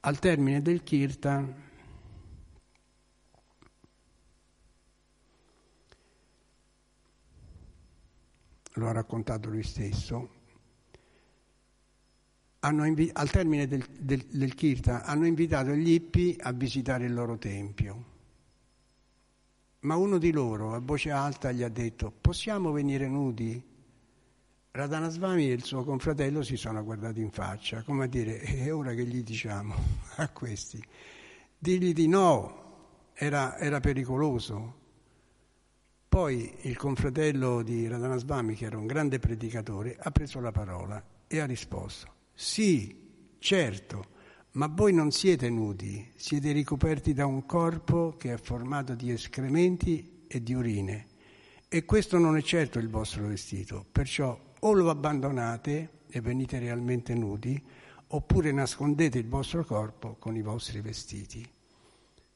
Al 0.00 0.18
termine 0.18 0.62
del 0.62 0.82
Kirtan 0.82 1.54
lo 8.74 8.88
ha 8.88 8.92
raccontato 8.92 9.50
lui 9.50 9.62
stesso, 9.62 10.40
invi- 12.62 13.10
al 13.12 13.30
termine 13.30 13.66
del, 13.66 13.84
del, 13.98 14.24
del 14.24 14.54
Kirtan 14.54 15.02
hanno 15.04 15.26
invitato 15.26 15.72
gli 15.72 15.90
Ippi 15.90 16.36
a 16.40 16.52
visitare 16.52 17.04
il 17.04 17.12
loro 17.12 17.36
tempio 17.36 18.11
ma 19.82 19.96
uno 19.96 20.18
di 20.18 20.32
loro 20.32 20.74
a 20.74 20.80
voce 20.80 21.10
alta 21.10 21.52
gli 21.52 21.62
ha 21.62 21.68
detto 21.68 22.12
possiamo 22.20 22.72
venire 22.72 23.08
nudi? 23.08 23.70
Radhanasvami 24.74 25.50
e 25.50 25.52
il 25.52 25.64
suo 25.64 25.84
confratello 25.84 26.42
si 26.42 26.56
sono 26.56 26.82
guardati 26.82 27.20
in 27.20 27.30
faccia, 27.30 27.82
come 27.82 28.04
a 28.04 28.06
dire, 28.06 28.40
e 28.40 28.70
ora 28.70 28.94
che 28.94 29.04
gli 29.04 29.22
diciamo 29.22 29.74
a 30.16 30.28
questi? 30.30 30.82
Digli 31.58 31.92
di 31.92 32.08
no, 32.08 33.10
era, 33.12 33.58
era 33.58 33.80
pericoloso. 33.80 34.80
Poi 36.08 36.56
il 36.62 36.76
confratello 36.76 37.62
di 37.62 37.86
Radhanasvami, 37.86 38.54
che 38.54 38.64
era 38.64 38.78
un 38.78 38.86
grande 38.86 39.18
predicatore, 39.18 39.96
ha 39.98 40.10
preso 40.10 40.40
la 40.40 40.52
parola 40.52 41.02
e 41.26 41.38
ha 41.38 41.46
risposto, 41.46 42.14
sì, 42.32 43.34
certo, 43.38 44.06
ma 44.52 44.66
voi 44.66 44.92
non 44.92 45.10
siete 45.12 45.48
nudi, 45.48 46.10
siete 46.14 46.52
ricoperti 46.52 47.14
da 47.14 47.24
un 47.24 47.46
corpo 47.46 48.16
che 48.18 48.34
è 48.34 48.36
formato 48.36 48.94
di 48.94 49.10
escrementi 49.10 50.24
e 50.26 50.42
di 50.42 50.52
urine. 50.52 51.06
E 51.68 51.84
questo 51.86 52.18
non 52.18 52.36
è 52.36 52.42
certo 52.42 52.78
il 52.78 52.90
vostro 52.90 53.26
vestito, 53.26 53.86
perciò 53.90 54.38
o 54.58 54.72
lo 54.72 54.90
abbandonate 54.90 56.00
e 56.06 56.20
venite 56.20 56.58
realmente 56.58 57.14
nudi, 57.14 57.60
oppure 58.08 58.52
nascondete 58.52 59.18
il 59.18 59.26
vostro 59.26 59.64
corpo 59.64 60.16
con 60.18 60.36
i 60.36 60.42
vostri 60.42 60.82
vestiti. 60.82 61.48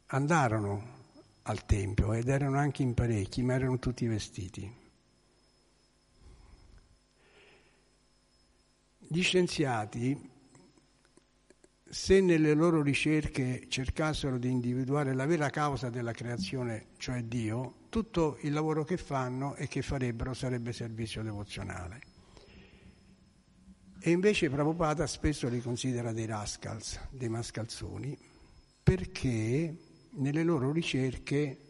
Andarono 0.06 0.94
al 1.42 1.66
Tempio 1.66 2.14
ed 2.14 2.28
erano 2.28 2.56
anche 2.56 2.82
in 2.82 2.94
parecchi, 2.94 3.42
ma 3.42 3.54
erano 3.54 3.78
tutti 3.78 4.06
vestiti. 4.06 4.72
Gli 9.08 9.22
scienziati 9.22 10.34
se 11.88 12.20
nelle 12.20 12.52
loro 12.54 12.82
ricerche 12.82 13.66
cercassero 13.68 14.38
di 14.38 14.50
individuare 14.50 15.14
la 15.14 15.24
vera 15.24 15.50
causa 15.50 15.88
della 15.88 16.12
creazione, 16.12 16.88
cioè 16.96 17.22
Dio, 17.22 17.84
tutto 17.88 18.38
il 18.40 18.52
lavoro 18.52 18.84
che 18.84 18.96
fanno 18.96 19.54
e 19.54 19.68
che 19.68 19.82
farebbero 19.82 20.34
sarebbe 20.34 20.72
servizio 20.72 21.22
devozionale. 21.22 22.00
E 24.00 24.10
invece 24.10 24.50
Prabhupada 24.50 25.06
spesso 25.06 25.48
li 25.48 25.60
considera 25.60 26.12
dei 26.12 26.26
rascals, 26.26 26.98
dei 27.10 27.28
mascalzoni, 27.28 28.18
perché 28.82 29.76
nelle 30.10 30.42
loro 30.42 30.72
ricerche 30.72 31.60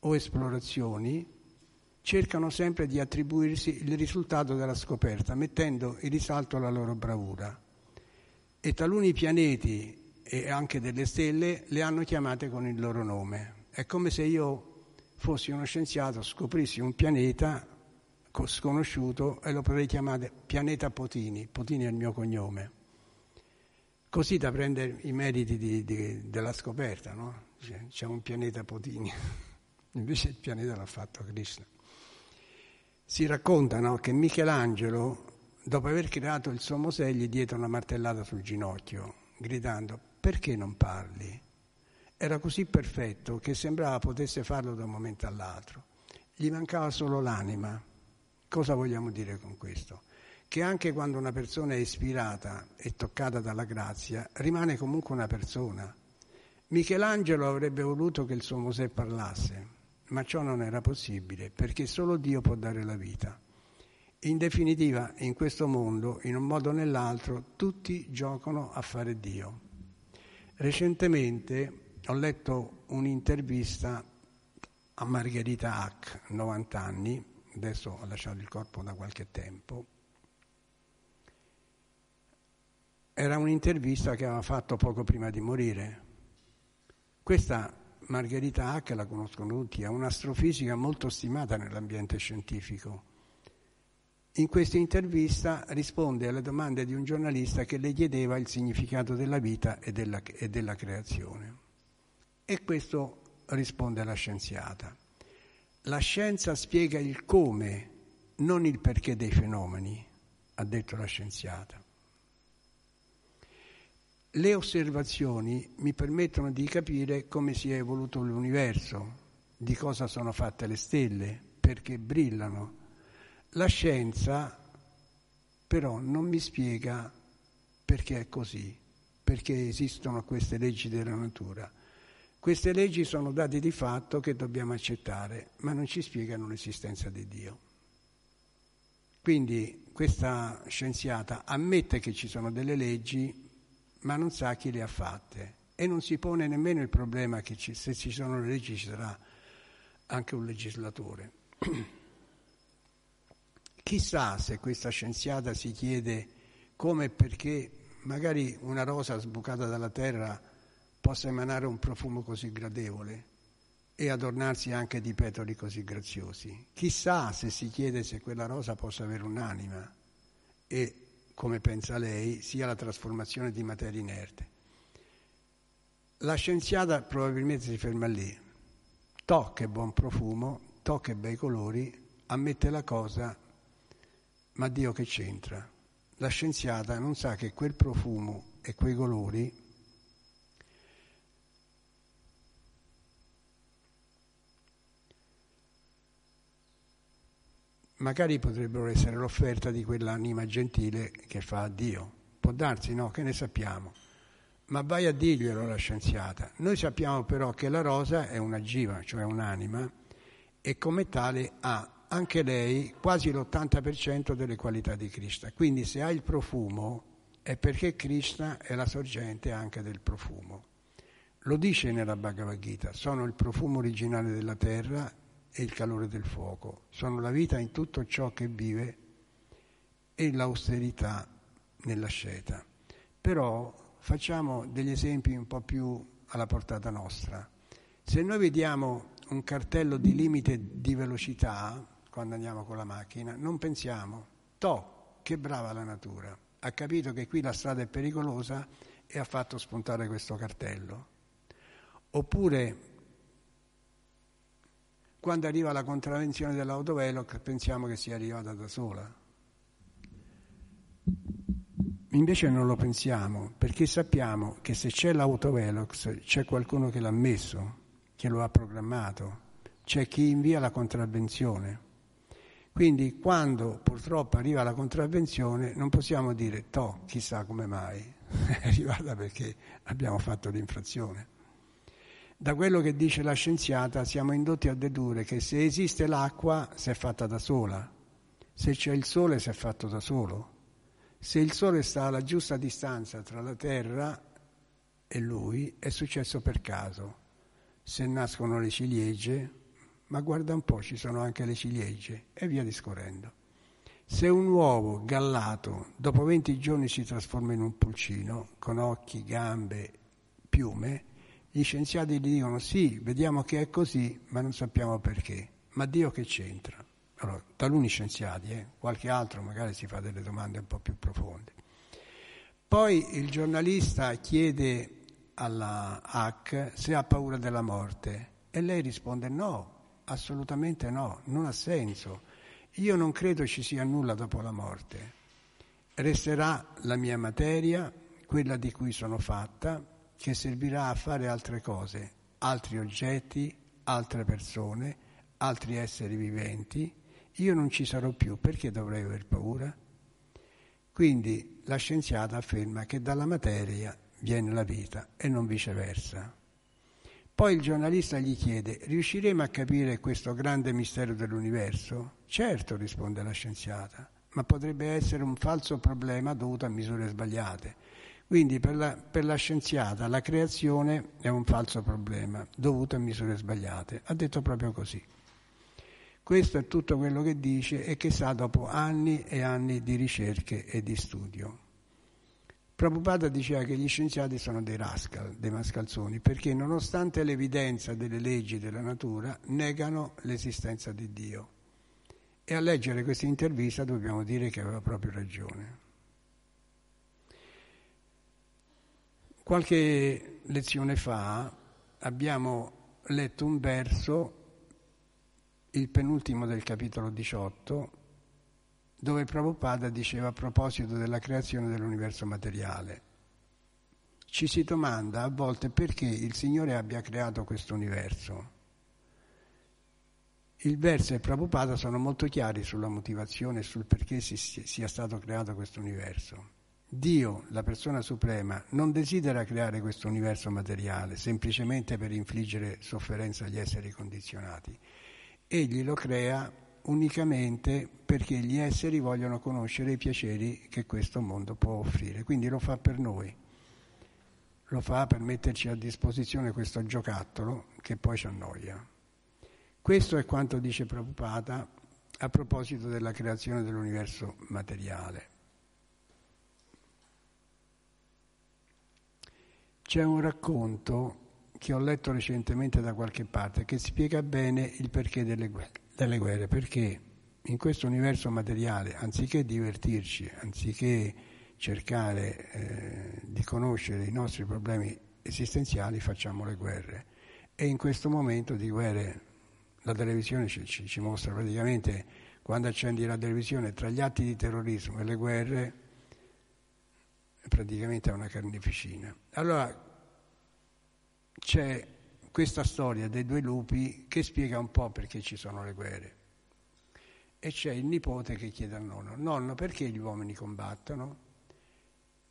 o 0.00 0.14
esplorazioni 0.14 1.40
cercano 2.00 2.50
sempre 2.50 2.88
di 2.88 2.98
attribuirsi 2.98 3.84
il 3.84 3.96
risultato 3.96 4.56
della 4.56 4.74
scoperta, 4.74 5.36
mettendo 5.36 5.96
in 6.00 6.10
risalto 6.10 6.58
la 6.58 6.70
loro 6.70 6.96
bravura 6.96 7.61
e 8.64 8.74
taluni 8.74 9.12
pianeti 9.12 10.12
e 10.22 10.48
anche 10.48 10.78
delle 10.78 11.04
stelle 11.04 11.64
le 11.66 11.82
hanno 11.82 12.04
chiamate 12.04 12.48
con 12.48 12.64
il 12.64 12.78
loro 12.78 13.02
nome. 13.02 13.66
È 13.70 13.84
come 13.86 14.08
se 14.08 14.22
io 14.22 14.94
fossi 15.16 15.50
uno 15.50 15.64
scienziato, 15.64 16.22
scoprissi 16.22 16.80
un 16.80 16.94
pianeta 16.94 17.66
sconosciuto 18.46 19.42
e 19.42 19.50
lo 19.50 19.62
potrei 19.62 19.86
chiamare 19.86 20.30
pianeta 20.46 20.90
Potini, 20.90 21.48
Potini 21.48 21.84
è 21.84 21.88
il 21.88 21.94
mio 21.94 22.12
cognome, 22.12 22.70
così 24.08 24.36
da 24.36 24.52
prendere 24.52 24.96
i 25.02 25.12
meriti 25.12 25.58
di, 25.58 25.82
di, 25.82 26.30
della 26.30 26.52
scoperta, 26.52 27.14
no? 27.14 27.50
C'è 27.88 28.06
un 28.06 28.22
pianeta 28.22 28.62
Potini, 28.62 29.12
invece 29.92 30.28
il 30.28 30.36
pianeta 30.36 30.76
l'ha 30.76 30.86
fatto 30.86 31.24
Krishna. 31.24 31.66
Si 33.04 33.26
racconta 33.26 33.80
no, 33.80 33.96
che 33.96 34.12
Michelangelo 34.12 35.31
dopo 35.64 35.88
aver 35.88 36.08
creato 36.08 36.50
il 36.50 36.60
suo 36.60 36.76
Mosè, 36.76 37.10
gli 37.12 37.28
diede 37.28 37.54
una 37.54 37.68
martellata 37.68 38.24
sul 38.24 38.42
ginocchio, 38.42 39.14
gridando 39.38 39.98
perché 40.20 40.56
non 40.56 40.76
parli? 40.76 41.40
Era 42.16 42.38
così 42.38 42.66
perfetto 42.66 43.38
che 43.38 43.54
sembrava 43.54 43.98
potesse 43.98 44.44
farlo 44.44 44.74
da 44.74 44.84
un 44.84 44.90
momento 44.90 45.26
all'altro. 45.26 45.84
Gli 46.34 46.50
mancava 46.50 46.90
solo 46.90 47.20
l'anima. 47.20 47.82
Cosa 48.48 48.74
vogliamo 48.74 49.10
dire 49.10 49.38
con 49.38 49.56
questo? 49.56 50.02
Che 50.46 50.62
anche 50.62 50.92
quando 50.92 51.18
una 51.18 51.32
persona 51.32 51.74
è 51.74 51.78
ispirata 51.78 52.66
e 52.76 52.94
toccata 52.94 53.40
dalla 53.40 53.64
grazia, 53.64 54.28
rimane 54.34 54.76
comunque 54.76 55.14
una 55.14 55.26
persona. 55.26 55.92
Michelangelo 56.68 57.48
avrebbe 57.48 57.82
voluto 57.82 58.24
che 58.24 58.34
il 58.34 58.42
suo 58.42 58.58
Mosè 58.58 58.88
parlasse, 58.88 59.66
ma 60.08 60.22
ciò 60.22 60.42
non 60.42 60.62
era 60.62 60.80
possibile 60.80 61.50
perché 61.50 61.86
solo 61.86 62.16
Dio 62.16 62.40
può 62.40 62.54
dare 62.54 62.84
la 62.84 62.96
vita. 62.96 63.38
In 64.24 64.38
definitiva, 64.38 65.12
in 65.16 65.34
questo 65.34 65.66
mondo, 65.66 66.20
in 66.22 66.36
un 66.36 66.44
modo 66.44 66.68
o 66.68 66.72
nell'altro, 66.72 67.54
tutti 67.56 68.06
giocano 68.12 68.70
a 68.70 68.80
fare 68.80 69.18
Dio. 69.18 69.60
Recentemente 70.58 71.96
ho 72.06 72.14
letto 72.14 72.84
un'intervista 72.88 74.04
a 74.94 75.04
Margherita 75.04 75.74
Hack, 75.82 76.30
90 76.30 76.80
anni, 76.80 77.24
adesso 77.56 77.98
ha 78.00 78.06
lasciato 78.06 78.38
il 78.38 78.46
corpo 78.46 78.80
da 78.84 78.94
qualche 78.94 79.32
tempo. 79.32 79.86
Era 83.14 83.38
un'intervista 83.38 84.14
che 84.14 84.24
aveva 84.24 84.42
fatto 84.42 84.76
poco 84.76 85.02
prima 85.02 85.30
di 85.30 85.40
morire. 85.40 86.04
Questa 87.24 87.76
Margherita 88.06 88.68
Hack, 88.68 88.90
la 88.90 89.06
conoscono 89.06 89.48
tutti, 89.48 89.82
è 89.82 89.88
un'astrofisica 89.88 90.76
molto 90.76 91.08
stimata 91.08 91.56
nell'ambiente 91.56 92.18
scientifico 92.18 93.10
in 94.36 94.48
questa 94.48 94.78
intervista 94.78 95.62
risponde 95.68 96.26
alle 96.26 96.40
domande 96.40 96.86
di 96.86 96.94
un 96.94 97.04
giornalista 97.04 97.64
che 97.66 97.76
le 97.76 97.92
chiedeva 97.92 98.38
il 98.38 98.48
significato 98.48 99.14
della 99.14 99.38
vita 99.38 99.78
e 99.78 99.92
della, 99.92 100.22
e 100.22 100.48
della 100.48 100.74
creazione. 100.74 101.56
E 102.46 102.64
questo 102.64 103.42
risponde 103.46 104.02
la 104.04 104.14
scienziata. 104.14 104.96
La 105.82 105.98
scienza 105.98 106.54
spiega 106.54 106.98
il 106.98 107.26
come, 107.26 107.90
non 108.36 108.64
il 108.64 108.78
perché 108.78 109.16
dei 109.16 109.30
fenomeni, 109.30 110.02
ha 110.54 110.64
detto 110.64 110.96
la 110.96 111.04
scienziata. 111.04 111.82
Le 114.30 114.54
osservazioni 114.54 115.74
mi 115.78 115.92
permettono 115.92 116.50
di 116.50 116.64
capire 116.64 117.28
come 117.28 117.52
si 117.52 117.70
è 117.70 117.76
evoluto 117.76 118.22
l'universo, 118.22 119.20
di 119.58 119.74
cosa 119.74 120.06
sono 120.06 120.32
fatte 120.32 120.66
le 120.66 120.76
stelle, 120.76 121.38
perché 121.60 121.98
brillano, 121.98 122.80
la 123.54 123.66
scienza 123.66 124.58
però 125.66 125.98
non 125.98 126.26
mi 126.26 126.38
spiega 126.38 127.10
perché 127.84 128.20
è 128.20 128.28
così, 128.28 128.76
perché 129.22 129.68
esistono 129.68 130.24
queste 130.24 130.58
leggi 130.58 130.88
della 130.88 131.14
natura. 131.14 131.70
Queste 132.38 132.72
leggi 132.72 133.04
sono 133.04 133.32
dati 133.32 133.60
di 133.60 133.70
fatto 133.70 134.20
che 134.20 134.34
dobbiamo 134.34 134.72
accettare, 134.72 135.50
ma 135.58 135.72
non 135.72 135.86
ci 135.86 136.02
spiegano 136.02 136.46
l'esistenza 136.48 137.08
di 137.08 137.26
Dio. 137.28 137.58
Quindi 139.20 139.84
questa 139.92 140.62
scienziata 140.66 141.44
ammette 141.44 142.00
che 142.00 142.12
ci 142.12 142.28
sono 142.28 142.50
delle 142.50 142.74
leggi, 142.74 143.48
ma 144.00 144.16
non 144.16 144.30
sa 144.30 144.56
chi 144.56 144.72
le 144.72 144.82
ha 144.82 144.86
fatte 144.86 145.54
e 145.74 145.86
non 145.86 146.00
si 146.00 146.18
pone 146.18 146.46
nemmeno 146.48 146.82
il 146.82 146.88
problema 146.88 147.40
che 147.40 147.56
ci, 147.56 147.74
se 147.74 147.94
ci 147.94 148.10
sono 148.10 148.40
le 148.40 148.46
leggi 148.46 148.76
ci 148.76 148.86
sarà 148.86 149.16
anche 150.06 150.34
un 150.34 150.44
legislatore. 150.44 151.32
Chissà 153.82 154.38
se 154.38 154.58
questa 154.58 154.88
scienziata 154.88 155.52
si 155.54 155.72
chiede 155.72 156.28
come 156.76 157.04
e 157.04 157.10
perché 157.10 157.70
magari 158.02 158.56
una 158.60 158.84
rosa 158.84 159.18
sbucata 159.18 159.66
dalla 159.66 159.90
terra 159.90 160.40
possa 161.00 161.28
emanare 161.28 161.66
un 161.66 161.78
profumo 161.78 162.22
così 162.22 162.52
gradevole 162.52 163.30
e 163.94 164.08
adornarsi 164.08 164.72
anche 164.72 165.00
di 165.00 165.12
petali 165.14 165.54
così 165.54 165.84
graziosi. 165.84 166.68
Chissà 166.72 167.32
se 167.32 167.50
si 167.50 167.68
chiede 167.70 168.02
se 168.02 168.20
quella 168.20 168.46
rosa 168.46 168.74
possa 168.74 169.04
avere 169.04 169.24
un'anima 169.24 169.92
e, 170.66 170.94
come 171.34 171.60
pensa 171.60 171.98
lei, 171.98 172.40
sia 172.40 172.66
la 172.66 172.76
trasformazione 172.76 173.50
di 173.50 173.62
materia 173.62 174.00
inerte. 174.00 174.48
La 176.18 176.34
scienziata 176.34 177.02
probabilmente 177.02 177.64
si 177.64 177.76
ferma 177.76 178.06
lì, 178.06 178.36
tocca 179.24 179.66
buon 179.66 179.92
profumo, 179.92 180.60
tocca 180.82 181.14
bei 181.14 181.36
colori, 181.36 181.92
ammette 182.26 182.70
la 182.70 182.84
cosa 182.84 183.36
ma 184.54 184.68
Dio 184.68 184.92
che 184.92 185.04
c'entra? 185.04 185.68
La 186.16 186.28
scienziata 186.28 186.98
non 186.98 187.14
sa 187.14 187.34
che 187.36 187.52
quel 187.52 187.74
profumo 187.74 188.44
e 188.62 188.74
quei 188.74 188.94
colori 188.94 189.62
magari 198.02 198.38
potrebbero 198.38 198.86
essere 198.86 199.16
l'offerta 199.16 199.70
di 199.70 199.84
quell'anima 199.84 200.44
gentile 200.44 201.10
che 201.10 201.40
fa 201.40 201.62
a 201.62 201.68
Dio. 201.68 202.20
Può 202.38 202.52
darsi, 202.52 202.94
no? 202.94 203.10
Che 203.10 203.22
ne 203.22 203.32
sappiamo? 203.32 203.92
Ma 204.66 204.82
vai 204.82 205.06
a 205.06 205.12
dirglielo 205.12 205.62
alla 205.62 205.76
scienziata. 205.76 206.50
Noi 206.56 206.76
sappiamo 206.76 207.24
però 207.24 207.50
che 207.52 207.68
la 207.68 207.80
rosa 207.80 208.28
è 208.28 208.36
una 208.38 208.60
giva, 208.60 209.02
cioè 209.02 209.22
un'anima, 209.22 209.90
e 210.60 210.78
come 210.78 211.08
tale 211.08 211.52
ha 211.60 212.01
anche 212.12 212.42
lei 212.42 212.94
quasi 213.00 213.32
l'80% 213.32 214.34
delle 214.34 214.56
qualità 214.56 214.94
di 214.94 215.08
Krishna. 215.08 215.50
Quindi 215.52 215.84
se 215.84 216.02
ha 216.02 216.10
il 216.10 216.22
profumo 216.22 217.04
è 217.42 217.56
perché 217.56 217.96
Krishna 217.96 218.58
è 218.58 218.74
la 218.74 218.86
sorgente 218.86 219.50
anche 219.50 219.82
del 219.82 220.00
profumo. 220.00 220.66
Lo 221.46 221.56
dice 221.56 221.90
nella 221.90 222.14
Bhagavad 222.14 222.58
Gita, 222.58 222.92
sono 222.92 223.24
il 223.24 223.32
profumo 223.32 223.78
originale 223.78 224.30
della 224.30 224.54
terra 224.54 225.10
e 225.50 225.62
il 225.62 225.72
calore 225.72 226.06
del 226.06 226.24
fuoco, 226.24 226.82
sono 226.90 227.18
la 227.18 227.30
vita 227.30 227.58
in 227.58 227.72
tutto 227.72 228.04
ciò 228.04 228.30
che 228.32 228.46
vive 228.46 228.98
e 230.14 230.32
l'austerità 230.32 231.26
nella 231.84 232.06
sceta. 232.08 232.64
Però 233.20 233.74
facciamo 233.98 234.66
degli 234.66 234.90
esempi 234.90 235.34
un 235.34 235.46
po' 235.46 235.62
più 235.62 236.06
alla 236.26 236.46
portata 236.46 236.90
nostra. 236.90 237.48
Se 238.02 238.22
noi 238.22 238.38
vediamo 238.38 239.12
un 239.30 239.42
cartello 239.42 239.96
di 239.96 240.14
limite 240.14 240.60
di 240.60 240.94
velocità, 240.94 241.91
quando 242.12 242.34
andiamo 242.34 242.64
con 242.64 242.76
la 242.76 242.84
macchina, 242.84 243.34
non 243.36 243.56
pensiamo, 243.56 244.26
to, 244.58 245.20
che 245.22 245.38
brava 245.38 245.72
la 245.72 245.82
natura, 245.82 246.36
ha 246.58 246.70
capito 246.72 247.14
che 247.14 247.26
qui 247.26 247.40
la 247.40 247.54
strada 247.54 247.80
è 247.80 247.86
pericolosa 247.86 248.68
e 249.06 249.18
ha 249.18 249.24
fatto 249.24 249.56
spuntare 249.56 250.06
questo 250.08 250.34
cartello. 250.34 251.06
Oppure 252.10 252.76
quando 255.20 255.46
arriva 255.46 255.72
la 255.72 255.84
contravvenzione 255.84 256.52
dell'autovelox 256.54 257.38
pensiamo 257.38 257.86
che 257.86 257.96
sia 257.96 258.14
arrivata 258.14 258.52
da 258.52 258.68
sola. 258.68 259.10
Invece 262.10 262.50
non 262.50 262.66
lo 262.66 262.76
pensiamo 262.76 263.54
perché 263.56 263.86
sappiamo 263.86 264.58
che 264.60 264.74
se 264.74 264.90
c'è 264.90 265.14
l'autovelox 265.14 266.20
c'è 266.20 266.44
qualcuno 266.44 266.90
che 266.90 267.00
l'ha 267.00 267.10
messo, 267.10 267.78
che 268.16 268.28
lo 268.28 268.42
ha 268.42 268.50
programmato, 268.50 269.40
c'è 269.82 270.06
chi 270.06 270.28
invia 270.28 270.60
la 270.60 270.70
contravvenzione. 270.70 271.90
Quindi 272.72 273.18
quando 273.18 273.78
purtroppo 273.82 274.38
arriva 274.38 274.62
la 274.62 274.72
contravvenzione 274.72 275.74
non 275.74 275.90
possiamo 275.90 276.32
dire 276.32 276.70
to, 276.70 277.00
chissà 277.06 277.44
come 277.44 277.66
mai, 277.66 278.00
è 278.48 278.66
arrivata 278.66 279.14
perché 279.14 279.54
abbiamo 279.84 280.18
fatto 280.18 280.48
l'infrazione. 280.48 281.28
Da 282.34 282.54
quello 282.54 282.80
che 282.80 282.96
dice 282.96 283.22
la 283.22 283.34
scienziata 283.34 284.04
siamo 284.04 284.32
indotti 284.32 284.68
a 284.68 284.74
dedurre 284.74 285.24
che 285.24 285.38
se 285.38 285.62
esiste 285.62 286.06
l'acqua 286.06 286.70
si 286.74 286.88
è 286.88 286.94
fatta 286.94 287.26
da 287.26 287.38
sola, 287.38 287.88
se 288.54 288.72
c'è 288.72 288.92
il 288.92 289.04
sole 289.04 289.38
si 289.38 289.50
è 289.50 289.52
fatto 289.52 289.86
da 289.86 290.00
solo, 290.00 290.50
se 291.18 291.40
il 291.40 291.52
sole 291.52 291.82
sta 291.82 292.04
alla 292.04 292.22
giusta 292.22 292.56
distanza 292.56 293.20
tra 293.22 293.42
la 293.42 293.54
Terra 293.54 294.20
e 295.06 295.18
lui 295.20 295.76
è 295.78 295.90
successo 295.90 296.40
per 296.40 296.62
caso, 296.62 297.16
se 297.82 298.06
nascono 298.06 298.58
le 298.58 298.70
ciliegie 298.70 299.60
ma 300.12 300.20
guarda 300.20 300.52
un 300.52 300.60
po', 300.60 300.82
ci 300.82 300.98
sono 300.98 301.22
anche 301.22 301.46
le 301.46 301.54
ciliegie 301.54 302.24
e 302.34 302.46
via 302.46 302.62
discorrendo. 302.62 303.32
Se 304.04 304.28
un 304.28 304.46
uovo 304.46 305.02
gallato 305.06 305.92
dopo 305.96 306.22
20 306.24 306.58
giorni 306.58 306.86
si 306.86 307.02
trasforma 307.02 307.54
in 307.54 307.62
un 307.62 307.78
pulcino, 307.78 308.50
con 308.58 308.76
occhi, 308.76 309.24
gambe, 309.24 309.90
piume, 310.50 311.04
gli 311.50 311.62
scienziati 311.62 312.20
gli 312.20 312.34
dicono 312.34 312.58
sì, 312.58 312.98
vediamo 313.02 313.42
che 313.42 313.62
è 313.62 313.70
così, 313.70 314.20
ma 314.28 314.42
non 314.42 314.52
sappiamo 314.52 314.98
perché. 314.98 315.48
Ma 315.70 315.86
Dio 315.86 316.10
che 316.10 316.24
c'entra? 316.24 316.84
Allora, 317.20 317.42
taluni 317.56 317.88
scienziati, 317.88 318.50
eh, 318.50 318.66
qualche 318.78 319.08
altro 319.08 319.40
magari 319.40 319.72
si 319.72 319.86
fa 319.86 320.00
delle 320.00 320.20
domande 320.20 320.58
un 320.58 320.66
po' 320.66 320.78
più 320.78 320.94
profonde. 320.98 321.54
Poi 322.68 323.16
il 323.16 323.30
giornalista 323.30 324.12
chiede 324.16 325.04
alla 325.34 326.02
Hack 326.02 326.72
se 326.74 326.94
ha 326.94 327.02
paura 327.02 327.38
della 327.38 327.62
morte 327.62 328.28
e 328.50 328.60
lei 328.60 328.82
risponde 328.82 329.30
no, 329.30 329.71
Assolutamente 330.04 330.90
no, 330.90 331.20
non 331.24 331.46
ha 331.46 331.52
senso. 331.52 332.22
Io 332.76 332.96
non 332.96 333.12
credo 333.12 333.46
ci 333.46 333.62
sia 333.62 333.84
nulla 333.84 334.14
dopo 334.14 334.40
la 334.40 334.50
morte. 334.50 335.20
Resterà 335.94 336.66
la 336.82 336.96
mia 336.96 337.18
materia, 337.18 337.92
quella 338.26 338.56
di 338.56 338.72
cui 338.72 338.92
sono 338.92 339.18
fatta, 339.18 339.84
che 340.16 340.34
servirà 340.34 340.88
a 340.88 340.94
fare 340.94 341.28
altre 341.28 341.60
cose, 341.60 342.12
altri 342.38 342.78
oggetti, 342.78 343.54
altre 343.84 344.24
persone, 344.24 344.96
altri 345.38 345.76
esseri 345.76 346.16
viventi. 346.16 346.92
Io 347.36 347.54
non 347.54 347.70
ci 347.70 347.84
sarò 347.84 348.10
più, 348.10 348.38
perché 348.38 348.70
dovrei 348.70 349.02
aver 349.02 349.26
paura? 349.26 349.76
Quindi 350.92 351.62
la 351.64 351.76
scienziata 351.76 352.36
afferma 352.36 352.84
che 352.84 353.00
dalla 353.00 353.26
materia 353.26 353.96
viene 354.20 354.52
la 354.52 354.62
vita 354.62 355.08
e 355.16 355.28
non 355.28 355.46
viceversa. 355.46 356.34
Poi 357.34 357.54
il 357.54 357.62
giornalista 357.62 358.18
gli 358.18 358.36
chiede, 358.36 358.78
riusciremo 358.82 359.42
a 359.42 359.48
capire 359.48 359.98
questo 360.00 360.34
grande 360.34 360.72
mistero 360.72 361.14
dell'universo? 361.14 362.16
Certo, 362.26 362.76
risponde 362.76 363.22
la 363.22 363.30
scienziata, 363.30 364.08
ma 364.34 364.44
potrebbe 364.44 364.88
essere 364.88 365.22
un 365.22 365.34
falso 365.36 365.78
problema 365.78 366.34
dovuto 366.34 366.66
a 366.66 366.68
misure 366.68 367.08
sbagliate. 367.08 367.74
Quindi 368.26 368.60
per 368.60 368.76
la, 368.76 368.96
per 368.96 369.24
la 369.24 369.34
scienziata 369.34 370.08
la 370.08 370.20
creazione 370.20 371.12
è 371.20 371.28
un 371.28 371.44
falso 371.44 371.82
problema 371.82 372.46
dovuto 372.54 372.96
a 372.96 372.98
misure 372.98 373.36
sbagliate. 373.36 374.02
Ha 374.04 374.14
detto 374.14 374.42
proprio 374.42 374.72
così. 374.72 375.02
Questo 376.22 376.58
è 376.58 376.68
tutto 376.68 376.96
quello 376.98 377.22
che 377.22 377.40
dice 377.40 377.84
e 377.84 377.96
che 377.96 378.10
sa 378.10 378.32
dopo 378.34 378.68
anni 378.68 379.22
e 379.24 379.42
anni 379.42 379.82
di 379.82 379.96
ricerche 379.96 380.64
e 380.66 380.82
di 380.82 380.96
studio. 380.96 381.61
Prabhupada 382.74 383.28
diceva 383.28 383.62
che 383.62 383.76
gli 383.76 383.86
scienziati 383.86 384.38
sono 384.38 384.62
dei 384.62 384.76
rascal, 384.76 385.34
dei 385.36 385.50
mascalzoni, 385.50 386.20
perché 386.20 386.52
nonostante 386.54 387.22
l'evidenza 387.22 387.94
delle 387.94 388.18
leggi 388.18 388.58
della 388.58 388.80
natura 388.80 389.38
negano 389.46 390.14
l'esistenza 390.22 390.90
di 390.92 391.12
Dio. 391.12 391.48
E 392.44 392.54
a 392.54 392.60
leggere 392.60 393.04
questa 393.04 393.26
intervista 393.26 393.84
dobbiamo 393.84 394.24
dire 394.24 394.50
che 394.50 394.60
aveva 394.60 394.80
proprio 394.80 395.12
ragione. 395.12 395.78
Qualche 399.44 400.40
lezione 400.42 400.96
fa 400.96 401.54
abbiamo 401.98 402.98
letto 403.06 403.44
un 403.44 403.60
verso, 403.60 404.40
il 405.70 405.88
penultimo 405.88 406.46
del 406.46 406.62
capitolo 406.62 407.10
18, 407.10 407.90
dove 409.02 409.24
Prabhupada 409.24 409.88
diceva 409.88 410.28
a 410.28 410.32
proposito 410.32 410.94
della 410.94 411.18
creazione 411.18 411.68
dell'universo 411.68 412.24
materiale. 412.24 413.02
Ci 414.26 414.46
si 414.46 414.62
domanda 414.62 415.24
a 415.24 415.28
volte 415.28 415.70
perché 415.70 416.04
il 416.04 416.34
Signore 416.34 416.76
abbia 416.76 417.00
creato 417.00 417.42
questo 417.42 417.74
universo. 417.74 418.50
Il 420.58 420.78
verso 420.78 421.14
e 421.14 421.18
Prabhupada 421.18 421.74
sono 421.74 421.98
molto 421.98 422.26
chiari 422.26 422.62
sulla 422.62 422.86
motivazione 422.86 423.58
e 423.58 423.62
sul 423.64 423.86
perché 423.86 424.20
si, 424.20 424.36
sia 424.36 424.86
stato 424.86 425.18
creato 425.18 425.52
questo 425.56 425.80
universo. 425.80 426.50
Dio, 426.88 427.46
la 427.48 427.64
persona 427.64 428.02
suprema, 428.02 428.62
non 428.68 428.92
desidera 428.92 429.42
creare 429.42 429.80
questo 429.80 430.06
universo 430.06 430.48
materiale 430.48 431.16
semplicemente 431.16 431.98
per 431.98 432.12
infliggere 432.12 432.76
sofferenza 432.78 433.46
agli 433.46 433.58
esseri 433.58 433.90
condizionati. 433.90 434.78
Egli 435.48 435.82
lo 435.82 435.94
crea 435.94 436.62
unicamente 436.84 437.88
perché 438.04 438.38
gli 438.38 438.58
esseri 438.58 438.98
vogliono 438.98 439.38
conoscere 439.38 439.92
i 439.92 439.96
piaceri 439.96 440.66
che 440.68 440.84
questo 440.84 441.20
mondo 441.20 441.54
può 441.54 441.74
offrire. 441.74 442.24
Quindi 442.24 442.48
lo 442.48 442.58
fa 442.58 442.76
per 442.76 442.98
noi, 442.98 443.34
lo 444.66 444.80
fa 444.80 445.06
per 445.06 445.20
metterci 445.20 445.68
a 445.68 445.74
disposizione 445.74 446.52
questo 446.52 446.84
giocattolo 446.84 447.66
che 447.80 447.96
poi 447.96 448.16
ci 448.16 448.26
annoia. 448.26 448.86
Questo 449.80 450.16
è 450.16 450.24
quanto 450.24 450.58
dice 450.58 450.86
Prabhupada 450.86 451.66
a 452.18 452.28
proposito 452.28 452.88
della 452.88 453.12
creazione 453.12 453.62
dell'universo 453.62 454.36
materiale. 454.48 455.28
C'è 459.82 460.02
un 460.02 460.20
racconto 460.20 461.18
che 461.58 461.72
ho 461.72 461.78
letto 461.78 462.12
recentemente 462.12 462.80
da 462.80 462.94
qualche 462.94 463.24
parte 463.24 463.64
che 463.64 463.78
spiega 463.78 464.22
bene 464.22 464.62
il 464.62 464.88
perché 464.90 465.24
delle 465.24 465.48
guerre 465.48 465.81
delle 465.94 466.18
guerre, 466.18 466.48
perché 466.48 467.00
in 467.42 467.56
questo 467.56 467.86
universo 467.86 468.30
materiale, 468.30 468.94
anziché 468.94 469.44
divertirci, 469.44 470.30
anziché 470.40 471.14
cercare 471.56 472.50
eh, 472.52 473.20
di 473.24 473.42
conoscere 473.44 474.04
i 474.04 474.12
nostri 474.12 474.44
problemi 474.44 474.98
esistenziali, 475.22 476.00
facciamo 476.00 476.44
le 476.44 476.56
guerre. 476.56 477.06
E 477.54 477.66
in 477.66 477.76
questo 477.76 478.08
momento 478.08 478.54
di 478.54 478.70
guerre 478.70 479.20
la 479.82 479.92
televisione 479.92 480.46
ci, 480.46 480.64
ci, 480.64 480.86
ci 480.86 481.00
mostra 481.00 481.32
praticamente, 481.32 482.04
quando 482.42 482.68
accendi 482.68 483.04
la 483.04 483.16
televisione, 483.16 483.72
tra 483.72 483.90
gli 483.90 484.00
atti 484.00 484.24
di 484.24 484.36
terrorismo 484.36 485.00
e 485.00 485.04
le 485.04 485.14
guerre, 485.14 485.72
praticamente 487.48 488.10
è 488.10 488.12
una 488.12 488.28
carneficina. 488.28 489.14
Allora 489.32 489.90
c'è 491.38 491.86
questa 492.32 492.64
storia 492.64 493.08
dei 493.08 493.26
due 493.26 493.42
lupi 493.42 494.06
che 494.08 494.22
spiega 494.22 494.58
un 494.58 494.70
po' 494.70 494.90
perché 494.90 495.20
ci 495.20 495.36
sono 495.36 495.62
le 495.62 495.74
guerre. 495.74 496.16
E 497.38 497.50
c'è 497.50 497.72
il 497.72 497.84
nipote 497.84 498.36
che 498.36 498.48
chiede 498.48 498.76
al 498.76 498.84
nonno, 498.84 499.14
nonno 499.16 499.54
perché 499.54 499.88
gli 499.90 499.98
uomini 499.98 500.32
combattono? 500.32 501.30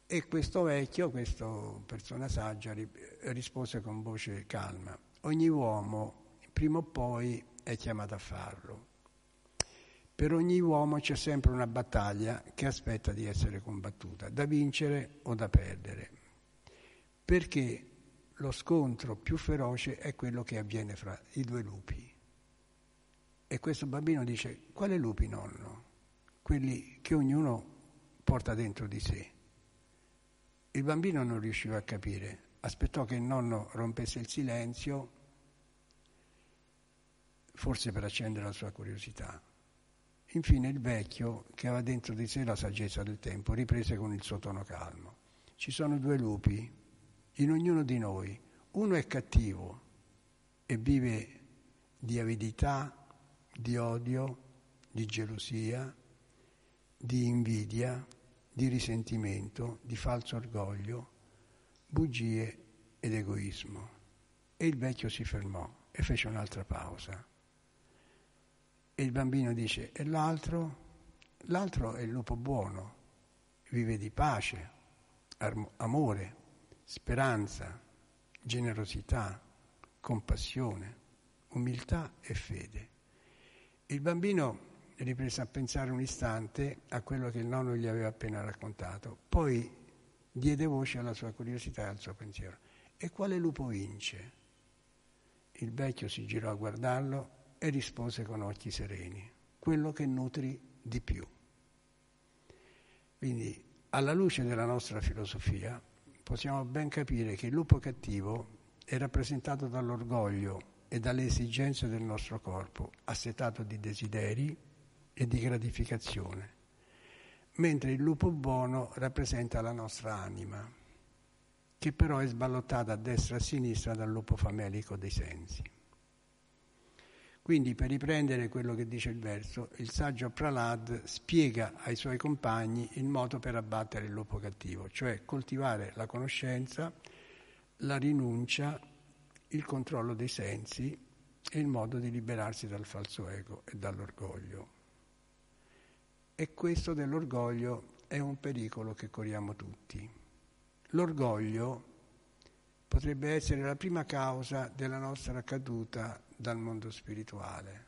E 0.07 0.27
questo 0.27 0.63
vecchio, 0.63 1.11
questa 1.11 1.45
persona 1.85 2.27
saggia, 2.27 2.73
rispose 3.25 3.79
con 3.79 4.01
voce 4.01 4.45
calma, 4.47 4.97
ogni 5.21 5.47
uomo 5.47 6.37
prima 6.51 6.79
o 6.79 6.83
poi 6.83 7.43
è 7.63 7.77
chiamato 7.77 8.15
a 8.15 8.17
farlo. 8.17 8.87
Per 10.15 10.33
ogni 10.33 10.59
uomo 10.59 10.99
c'è 10.99 11.15
sempre 11.15 11.51
una 11.51 11.67
battaglia 11.67 12.43
che 12.55 12.65
aspetta 12.65 13.13
di 13.13 13.25
essere 13.25 13.61
combattuta, 13.61 14.29
da 14.29 14.45
vincere 14.45 15.19
o 15.23 15.35
da 15.35 15.47
perdere. 15.47 16.09
Perché 17.23 17.90
lo 18.41 18.51
scontro 18.51 19.15
più 19.15 19.37
feroce 19.37 19.97
è 19.97 20.15
quello 20.15 20.41
che 20.41 20.57
avviene 20.57 20.95
fra 20.95 21.17
i 21.33 21.43
due 21.43 21.61
lupi. 21.61 22.11
E 23.47 23.59
questo 23.59 23.85
bambino 23.85 24.23
dice, 24.23 24.63
quale 24.73 24.97
lupi 24.97 25.27
nonno? 25.27 25.83
Quelli 26.41 26.97
che 27.01 27.13
ognuno 27.13 27.63
porta 28.23 28.55
dentro 28.55 28.87
di 28.87 28.99
sé. 28.99 29.31
Il 30.71 30.83
bambino 30.83 31.21
non 31.23 31.39
riusciva 31.39 31.77
a 31.77 31.83
capire, 31.83 32.55
aspettò 32.61 33.05
che 33.05 33.15
il 33.15 33.21
nonno 33.21 33.69
rompesse 33.73 34.17
il 34.17 34.27
silenzio, 34.27 35.11
forse 37.53 37.91
per 37.91 38.03
accendere 38.05 38.45
la 38.45 38.51
sua 38.53 38.71
curiosità. 38.71 39.39
Infine 40.33 40.69
il 40.69 40.79
vecchio, 40.79 41.45
che 41.53 41.67
aveva 41.67 41.83
dentro 41.83 42.15
di 42.15 42.25
sé 42.25 42.43
la 42.43 42.55
saggezza 42.55 43.03
del 43.03 43.19
tempo, 43.19 43.53
riprese 43.53 43.97
con 43.97 44.13
il 44.13 44.23
suo 44.23 44.39
tono 44.39 44.63
calmo. 44.63 45.17
Ci 45.55 45.69
sono 45.69 45.99
due 45.99 46.17
lupi 46.17 46.79
in 47.41 47.51
ognuno 47.51 47.83
di 47.83 47.97
noi. 47.97 48.39
Uno 48.71 48.95
è 48.95 49.05
cattivo 49.07 49.81
e 50.65 50.77
vive 50.77 51.39
di 51.97 52.19
avidità, 52.19 52.95
di 53.53 53.77
odio, 53.77 54.37
di 54.91 55.05
gelosia, 55.05 55.93
di 56.97 57.25
invidia, 57.25 58.05
di 58.53 58.67
risentimento, 58.67 59.79
di 59.81 59.95
falso 59.95 60.35
orgoglio, 60.35 61.09
bugie 61.87 62.63
ed 62.99 63.13
egoismo. 63.13 63.99
E 64.55 64.67
il 64.67 64.77
vecchio 64.77 65.09
si 65.09 65.23
fermò 65.23 65.69
e 65.91 66.03
fece 66.03 66.27
un'altra 66.27 66.63
pausa. 66.63 67.25
E 68.93 69.03
il 69.03 69.11
bambino 69.11 69.51
dice, 69.53 69.91
e 69.91 70.05
l'altro? 70.05 70.89
L'altro 71.45 71.95
è 71.95 72.01
il 72.03 72.11
lupo 72.11 72.35
buono, 72.35 72.95
vive 73.69 73.97
di 73.97 74.11
pace, 74.11 74.69
amore, 75.77 76.40
speranza, 76.91 77.81
generosità, 78.41 79.41
compassione, 80.01 80.97
umiltà 81.51 82.15
e 82.19 82.33
fede. 82.33 82.89
Il 83.85 84.01
bambino 84.01 84.59
riprese 84.97 85.39
a 85.39 85.45
pensare 85.45 85.89
un 85.91 86.01
istante 86.01 86.81
a 86.89 87.01
quello 87.01 87.29
che 87.29 87.37
il 87.37 87.45
nonno 87.45 87.77
gli 87.77 87.87
aveva 87.87 88.09
appena 88.09 88.41
raccontato, 88.41 89.17
poi 89.29 89.73
diede 90.33 90.65
voce 90.65 90.97
alla 90.97 91.13
sua 91.13 91.31
curiosità 91.31 91.83
e 91.83 91.87
al 91.87 91.97
suo 91.97 92.13
pensiero. 92.13 92.57
E 92.97 93.09
quale 93.09 93.37
lupo 93.37 93.67
vince? 93.67 94.31
Il 95.53 95.71
vecchio 95.71 96.09
si 96.09 96.25
girò 96.25 96.51
a 96.51 96.55
guardarlo 96.55 97.55
e 97.57 97.69
rispose 97.69 98.23
con 98.23 98.41
occhi 98.41 98.69
sereni, 98.69 99.31
quello 99.59 99.93
che 99.93 100.05
nutri 100.05 100.59
di 100.81 100.99
più. 100.99 101.25
Quindi, 103.17 103.63
alla 103.91 104.11
luce 104.11 104.43
della 104.43 104.65
nostra 104.65 104.99
filosofia, 104.99 105.81
possiamo 106.31 106.63
ben 106.63 106.87
capire 106.87 107.35
che 107.35 107.47
il 107.47 107.53
lupo 107.53 107.77
cattivo 107.79 108.59
è 108.85 108.97
rappresentato 108.97 109.67
dall'orgoglio 109.67 110.61
e 110.87 110.97
dalle 110.97 111.25
esigenze 111.25 111.89
del 111.89 112.03
nostro 112.03 112.39
corpo, 112.39 112.91
assetato 113.03 113.63
di 113.63 113.81
desideri 113.81 114.57
e 115.11 115.27
di 115.27 115.39
gratificazione, 115.41 116.49
mentre 117.55 117.91
il 117.91 118.01
lupo 118.01 118.31
buono 118.31 118.91
rappresenta 118.93 119.59
la 119.59 119.73
nostra 119.73 120.21
anima, 120.21 120.65
che 121.77 121.91
però 121.91 122.19
è 122.19 122.27
sballottata 122.27 122.93
a 122.93 122.95
destra 122.95 123.35
e 123.35 123.39
a 123.39 123.41
sinistra 123.41 123.93
dal 123.93 124.09
lupo 124.09 124.37
famelico 124.37 124.95
dei 124.95 125.11
sensi. 125.11 125.61
Quindi 127.43 127.73
per 127.73 127.89
riprendere 127.89 128.49
quello 128.49 128.75
che 128.75 128.87
dice 128.87 129.09
il 129.09 129.19
verso, 129.19 129.69
il 129.77 129.89
saggio 129.89 130.29
Pralad 130.29 131.03
spiega 131.05 131.73
ai 131.77 131.95
suoi 131.95 132.15
compagni 132.15 132.87
il 132.93 133.07
modo 133.07 133.39
per 133.39 133.55
abbattere 133.55 134.05
il 134.05 134.11
lupo 134.11 134.37
cattivo, 134.37 134.87
cioè 134.89 135.23
coltivare 135.25 135.91
la 135.95 136.05
conoscenza, 136.05 136.93
la 137.77 137.97
rinuncia, 137.97 138.79
il 139.47 139.65
controllo 139.65 140.13
dei 140.13 140.27
sensi 140.27 140.97
e 141.51 141.59
il 141.59 141.67
modo 141.67 141.97
di 141.97 142.11
liberarsi 142.11 142.67
dal 142.67 142.85
falso 142.85 143.27
ego 143.27 143.63
e 143.65 143.75
dall'orgoglio. 143.75 144.79
E 146.35 146.53
questo 146.53 146.93
dell'orgoglio 146.93 147.95
è 148.05 148.19
un 148.19 148.39
pericolo 148.39 148.93
che 148.93 149.09
corriamo 149.09 149.55
tutti. 149.55 150.09
L'orgoglio 150.89 151.85
potrebbe 152.87 153.33
essere 153.33 153.61
la 153.61 153.75
prima 153.75 154.05
causa 154.05 154.71
della 154.73 154.99
nostra 154.99 155.41
caduta 155.43 156.21
dal 156.41 156.57
mondo 156.57 156.91
spirituale. 156.91 157.85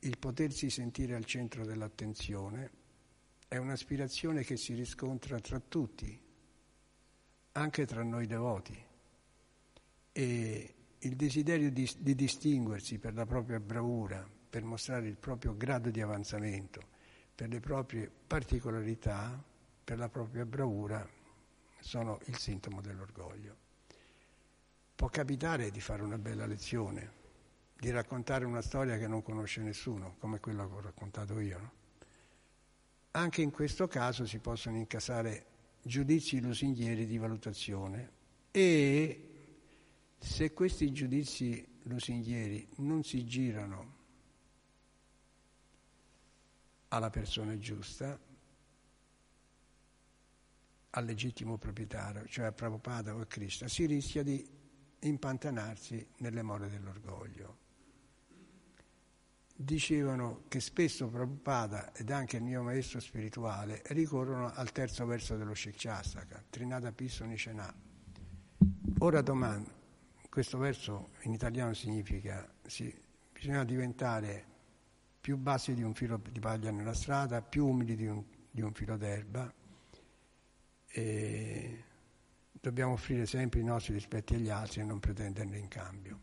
Il 0.00 0.18
potersi 0.18 0.70
sentire 0.70 1.16
al 1.16 1.24
centro 1.24 1.64
dell'attenzione 1.64 2.70
è 3.48 3.56
un'aspirazione 3.56 4.44
che 4.44 4.56
si 4.56 4.74
riscontra 4.74 5.40
tra 5.40 5.58
tutti, 5.58 6.20
anche 7.52 7.86
tra 7.86 8.02
noi 8.02 8.26
devoti. 8.26 8.84
E 10.12 10.74
il 10.98 11.16
desiderio 11.16 11.70
di, 11.70 11.90
di 11.98 12.14
distinguersi 12.14 12.98
per 12.98 13.14
la 13.14 13.26
propria 13.26 13.58
bravura, 13.58 14.28
per 14.48 14.62
mostrare 14.62 15.08
il 15.08 15.16
proprio 15.16 15.56
grado 15.56 15.90
di 15.90 16.00
avanzamento, 16.00 16.80
per 17.34 17.48
le 17.48 17.60
proprie 17.60 18.10
particolarità, 18.26 19.42
per 19.82 19.98
la 19.98 20.08
propria 20.08 20.44
bravura, 20.44 21.08
sono 21.80 22.18
il 22.26 22.36
sintomo 22.36 22.80
dell'orgoglio. 22.80 23.64
Può 24.94 25.08
capitare 25.08 25.70
di 25.70 25.80
fare 25.80 26.02
una 26.02 26.18
bella 26.18 26.46
lezione, 26.46 27.15
di 27.78 27.90
raccontare 27.90 28.44
una 28.44 28.62
storia 28.62 28.96
che 28.96 29.06
non 29.06 29.22
conosce 29.22 29.60
nessuno, 29.60 30.16
come 30.18 30.40
quella 30.40 30.66
che 30.66 30.72
ho 30.72 30.80
raccontato 30.80 31.38
io. 31.40 31.58
No? 31.58 31.72
Anche 33.12 33.42
in 33.42 33.50
questo 33.50 33.86
caso 33.86 34.26
si 34.26 34.38
possono 34.38 34.76
incasare 34.76 35.46
giudizi 35.82 36.40
lusinghieri 36.40 37.06
di 37.06 37.18
valutazione 37.18 38.10
e 38.50 39.30
se 40.18 40.52
questi 40.52 40.90
giudizi 40.92 41.80
lusinghieri 41.82 42.68
non 42.76 43.04
si 43.04 43.24
girano 43.24 43.94
alla 46.88 47.10
persona 47.10 47.58
giusta, 47.58 48.18
al 50.90 51.04
legittimo 51.04 51.58
proprietario, 51.58 52.26
cioè 52.26 52.46
a 52.46 52.52
Prabhupada 52.52 53.14
o 53.14 53.20
a 53.20 53.26
Krishna, 53.26 53.68
si 53.68 53.84
rischia 53.84 54.22
di 54.22 54.46
impantanarsi 55.00 56.06
nelle 56.18 56.42
more 56.42 56.70
dell'orgoglio 56.70 57.64
dicevano 59.56 60.42
che 60.48 60.60
spesso 60.60 61.08
Prabhupada 61.08 61.92
ed 61.94 62.10
anche 62.10 62.36
il 62.36 62.42
mio 62.42 62.62
maestro 62.62 63.00
spirituale 63.00 63.82
ricorrono 63.86 64.52
al 64.52 64.70
terzo 64.70 65.06
verso 65.06 65.36
dello 65.36 65.54
Shikshasaka, 65.54 66.44
Trinada 66.50 66.92
Pissonicena. 66.92 67.74
Ora 68.98 69.22
domando, 69.22 69.70
questo 70.28 70.58
verso 70.58 71.08
in 71.22 71.32
italiano 71.32 71.72
significa 71.72 72.46
sì, 72.66 72.94
bisogna 73.32 73.64
diventare 73.64 74.44
più 75.20 75.38
bassi 75.38 75.74
di 75.74 75.82
un 75.82 75.94
filo 75.94 76.20
di 76.30 76.38
paglia 76.38 76.70
nella 76.70 76.94
strada, 76.94 77.40
più 77.40 77.66
umili 77.66 77.96
di 77.96 78.06
un, 78.06 78.22
di 78.50 78.60
un 78.60 78.72
filo 78.72 78.96
d'erba 78.96 79.52
e 80.88 81.84
dobbiamo 82.52 82.92
offrire 82.92 83.26
sempre 83.26 83.60
i 83.60 83.64
nostri 83.64 83.94
rispetti 83.94 84.34
agli 84.34 84.50
altri 84.50 84.82
e 84.82 84.84
non 84.84 85.00
pretenderne 85.00 85.58
in 85.58 85.68
cambio. 85.68 86.20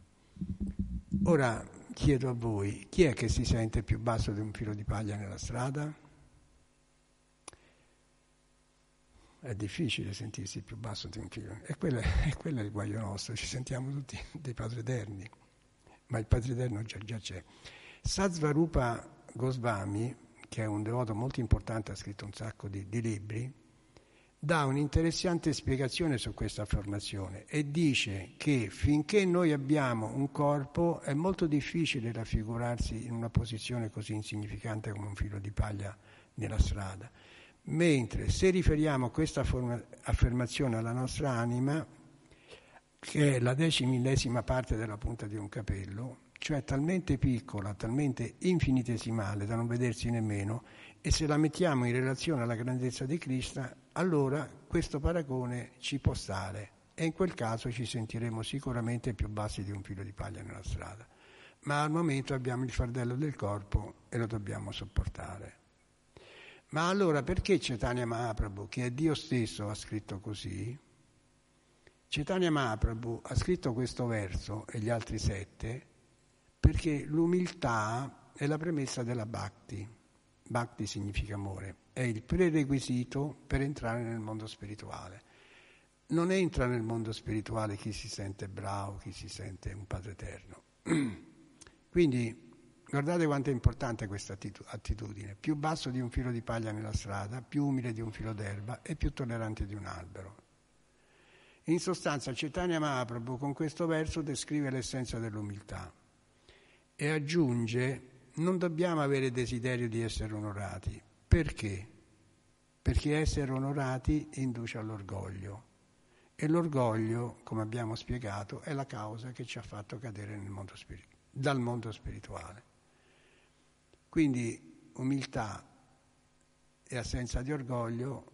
Ora 1.26 1.66
chiedo 1.94 2.30
a 2.30 2.34
voi, 2.34 2.88
chi 2.90 3.04
è 3.04 3.14
che 3.14 3.30
si 3.30 3.46
sente 3.46 3.84
più 3.84 4.00
basso 4.00 4.32
di 4.32 4.40
un 4.40 4.52
filo 4.52 4.74
di 4.74 4.84
paglia 4.84 5.16
nella 5.16 5.38
strada? 5.38 5.94
È 9.40 9.56
difficile 9.56 10.14
sentirsi 10.14 10.62
più 10.62 10.78
basso 10.78 11.08
di 11.08 11.20
un 11.20 11.30
filo, 11.30 11.60
e 11.64 11.76
quello 11.76 12.00
è, 12.00 12.34
quello 12.38 12.62
il 12.62 12.72
guaio 12.72 13.00
nostro, 13.00 13.36
ci 13.36 13.46
sentiamo 13.46 13.92
tutti 13.92 14.20
dei 14.34 14.54
padri 14.54 14.80
eterni, 14.80 15.30
ma 16.08 16.18
il 16.18 16.26
padre 16.26 16.54
eterno 16.54 16.82
già, 16.84 16.98
già 17.00 17.18
c'è. 17.18 17.44
Satsvarupa 18.02 19.08
Goswami, 19.34 20.16
che 20.50 20.64
è 20.64 20.66
un 20.66 20.84
devoto 20.84 21.16
molto 21.16 21.40
importante, 21.40 21.92
ha 21.92 21.96
scritto 21.96 22.26
un 22.26 22.34
sacco 22.34 22.68
di, 22.68 22.88
di 22.90 23.02
libri, 23.02 23.54
dà 24.44 24.66
un'interessante 24.66 25.54
spiegazione 25.54 26.18
su 26.18 26.34
questa 26.34 26.64
affermazione 26.64 27.46
e 27.46 27.72
dice 27.72 28.34
che 28.36 28.68
finché 28.70 29.24
noi 29.24 29.54
abbiamo 29.54 30.14
un 30.14 30.32
corpo 30.32 31.00
è 31.00 31.14
molto 31.14 31.48
difficile 31.48 32.12
raffigurarsi 32.12 33.06
in 33.06 33.14
una 33.14 33.30
posizione 33.30 33.90
così 33.90 34.12
insignificante 34.12 34.92
come 34.92 35.08
un 35.08 35.16
filo 35.16 35.40
di 35.40 35.52
paglia 35.52 35.98
nella 36.34 36.60
strada, 36.60 37.10
mentre 37.68 38.30
se 38.30 38.50
riferiamo 38.50 39.12
questa 39.12 39.46
forma, 39.46 39.82
affermazione 40.02 40.76
alla 40.76 40.92
nostra 40.92 41.30
anima, 41.30 41.88
che 43.00 43.36
è 43.36 43.40
la 43.40 43.54
decimillesima 43.54 44.44
parte 44.44 44.76
della 44.76 44.98
punta 44.98 45.26
di 45.26 45.38
un 45.38 45.48
capello, 45.48 46.32
cioè 46.38 46.66
talmente 46.66 47.18
piccola, 47.18 47.74
talmente 47.76 48.36
infinitesimale 48.40 49.46
da 49.46 49.56
non 49.56 49.68
vedersi 49.68 50.10
nemmeno, 50.10 50.66
e 51.00 51.12
se 51.12 51.28
la 51.28 51.38
mettiamo 51.38 51.86
in 51.86 51.94
relazione 51.94 52.42
alla 52.42 52.56
grandezza 52.56 53.06
di 53.06 53.18
Cristo, 53.18 53.83
allora 53.94 54.50
questo 54.68 55.00
paragone 55.00 55.72
ci 55.80 56.00
può 56.00 56.14
stare 56.14 56.72
e 56.96 57.06
in 57.06 57.14
quel 57.14 57.34
caso 57.34 57.72
ci 57.72 57.86
sentiremo 57.86 58.42
sicuramente 58.44 59.14
più 59.14 59.28
bassi 59.30 59.64
di 59.64 59.72
un 59.72 59.82
filo 59.82 60.04
di 60.04 60.14
paglia 60.14 60.42
nella 60.42 60.64
strada. 60.64 61.08
Ma 61.62 61.82
al 61.82 61.92
momento 61.92 62.34
abbiamo 62.34 62.64
il 62.64 62.72
fardello 62.72 63.16
del 63.16 63.36
corpo 63.36 63.94
e 64.10 64.18
lo 64.18 64.26
dobbiamo 64.26 64.72
sopportare. 64.72 65.62
Ma 66.70 66.90
allora 66.90 67.24
perché 67.24 67.60
Chaitanya 67.60 68.06
Mahaprabhu, 68.06 68.68
che 68.68 68.86
è 68.86 68.92
Dio 68.92 69.14
stesso, 69.14 69.70
ha 69.70 69.76
scritto 69.76 70.20
così? 70.20 70.78
Chaitanya 72.08 72.52
Mahaprabhu 72.52 73.22
ha 73.24 73.36
scritto 73.36 73.74
questo 73.74 74.06
verso 74.06 74.66
e 74.68 74.80
gli 74.80 74.90
altri 74.90 75.18
sette 75.20 75.86
perché 76.60 77.04
l'umiltà 77.06 78.32
è 78.34 78.48
la 78.48 78.58
premessa 78.58 79.04
della 79.04 79.26
bhakti. 79.26 79.88
Bhakti 80.48 80.86
significa 80.86 81.36
amore, 81.36 81.76
è 81.94 82.02
il 82.02 82.22
prerequisito 82.24 83.36
per 83.48 83.62
entrare 83.62 84.04
nel 84.04 84.20
mondo 84.20 84.48
spirituale. 84.48 85.22
Non 86.08 86.32
entra 86.32 86.68
nel 86.68 86.82
mondo 86.82 87.12
spirituale 87.12 87.76
chi 87.76 87.92
si 87.92 88.08
sente 88.08 88.48
bravo, 88.48 88.98
chi 88.98 89.12
si 89.12 89.30
sente 89.30 89.72
un 89.74 89.88
Padre 89.88 90.12
Eterno. 90.12 90.64
Quindi 91.90 92.52
Guardate 92.94 93.26
quanto 93.26 93.50
è 93.50 93.54
importante 93.54 94.06
questa 94.06 94.38
attitudine. 94.66 95.36
Più 95.40 95.56
basso 95.56 95.90
di 95.90 96.00
un 96.00 96.12
filo 96.12 96.30
di 96.30 96.44
paglia 96.44 96.72
nella 96.72 96.94
strada, 96.94 97.42
più 97.42 97.66
umile 97.66 97.92
di 97.92 98.02
un 98.02 98.12
filo 98.12 98.34
d'erba 98.34 98.84
e 98.84 98.96
più 98.96 99.12
tollerante 99.12 99.66
di 99.66 99.74
un 99.74 99.88
albero. 99.88 100.36
In 101.64 101.80
sostanza 101.80 102.32
Chaitanya 102.36 102.78
Mahaprabhu 102.78 103.40
con 103.40 103.54
questo 103.54 103.88
verso 103.88 104.22
descrive 104.22 104.70
l'essenza 104.70 105.18
dell'umiltà 105.18 105.92
e 106.96 107.10
aggiunge 107.10 108.13
non 108.36 108.58
dobbiamo 108.58 109.02
avere 109.02 109.32
desiderio 109.32 109.88
di 109.88 110.02
essere 110.02 110.34
onorati. 110.34 111.02
Perché? 111.28 111.88
Perché 112.82 113.18
essere 113.18 113.52
onorati 113.52 114.28
induce 114.34 114.78
all'orgoglio 114.78 115.72
e 116.36 116.48
l'orgoglio, 116.48 117.40
come 117.44 117.62
abbiamo 117.62 117.96
spiegato, 117.96 118.62
è 118.62 118.74
la 118.74 118.86
causa 118.86 119.32
che 119.32 119.46
ci 119.46 119.58
ha 119.58 119.62
fatto 119.62 120.00
cadere 120.00 120.36
mondo 120.36 120.76
spiritu- 120.76 121.16
dal 121.30 121.60
mondo 121.60 121.92
spirituale. 121.92 122.64
Quindi 124.10 124.92
umiltà 124.94 125.66
e 126.84 126.98
assenza 126.98 127.42
di 127.42 127.52
orgoglio 127.52 128.32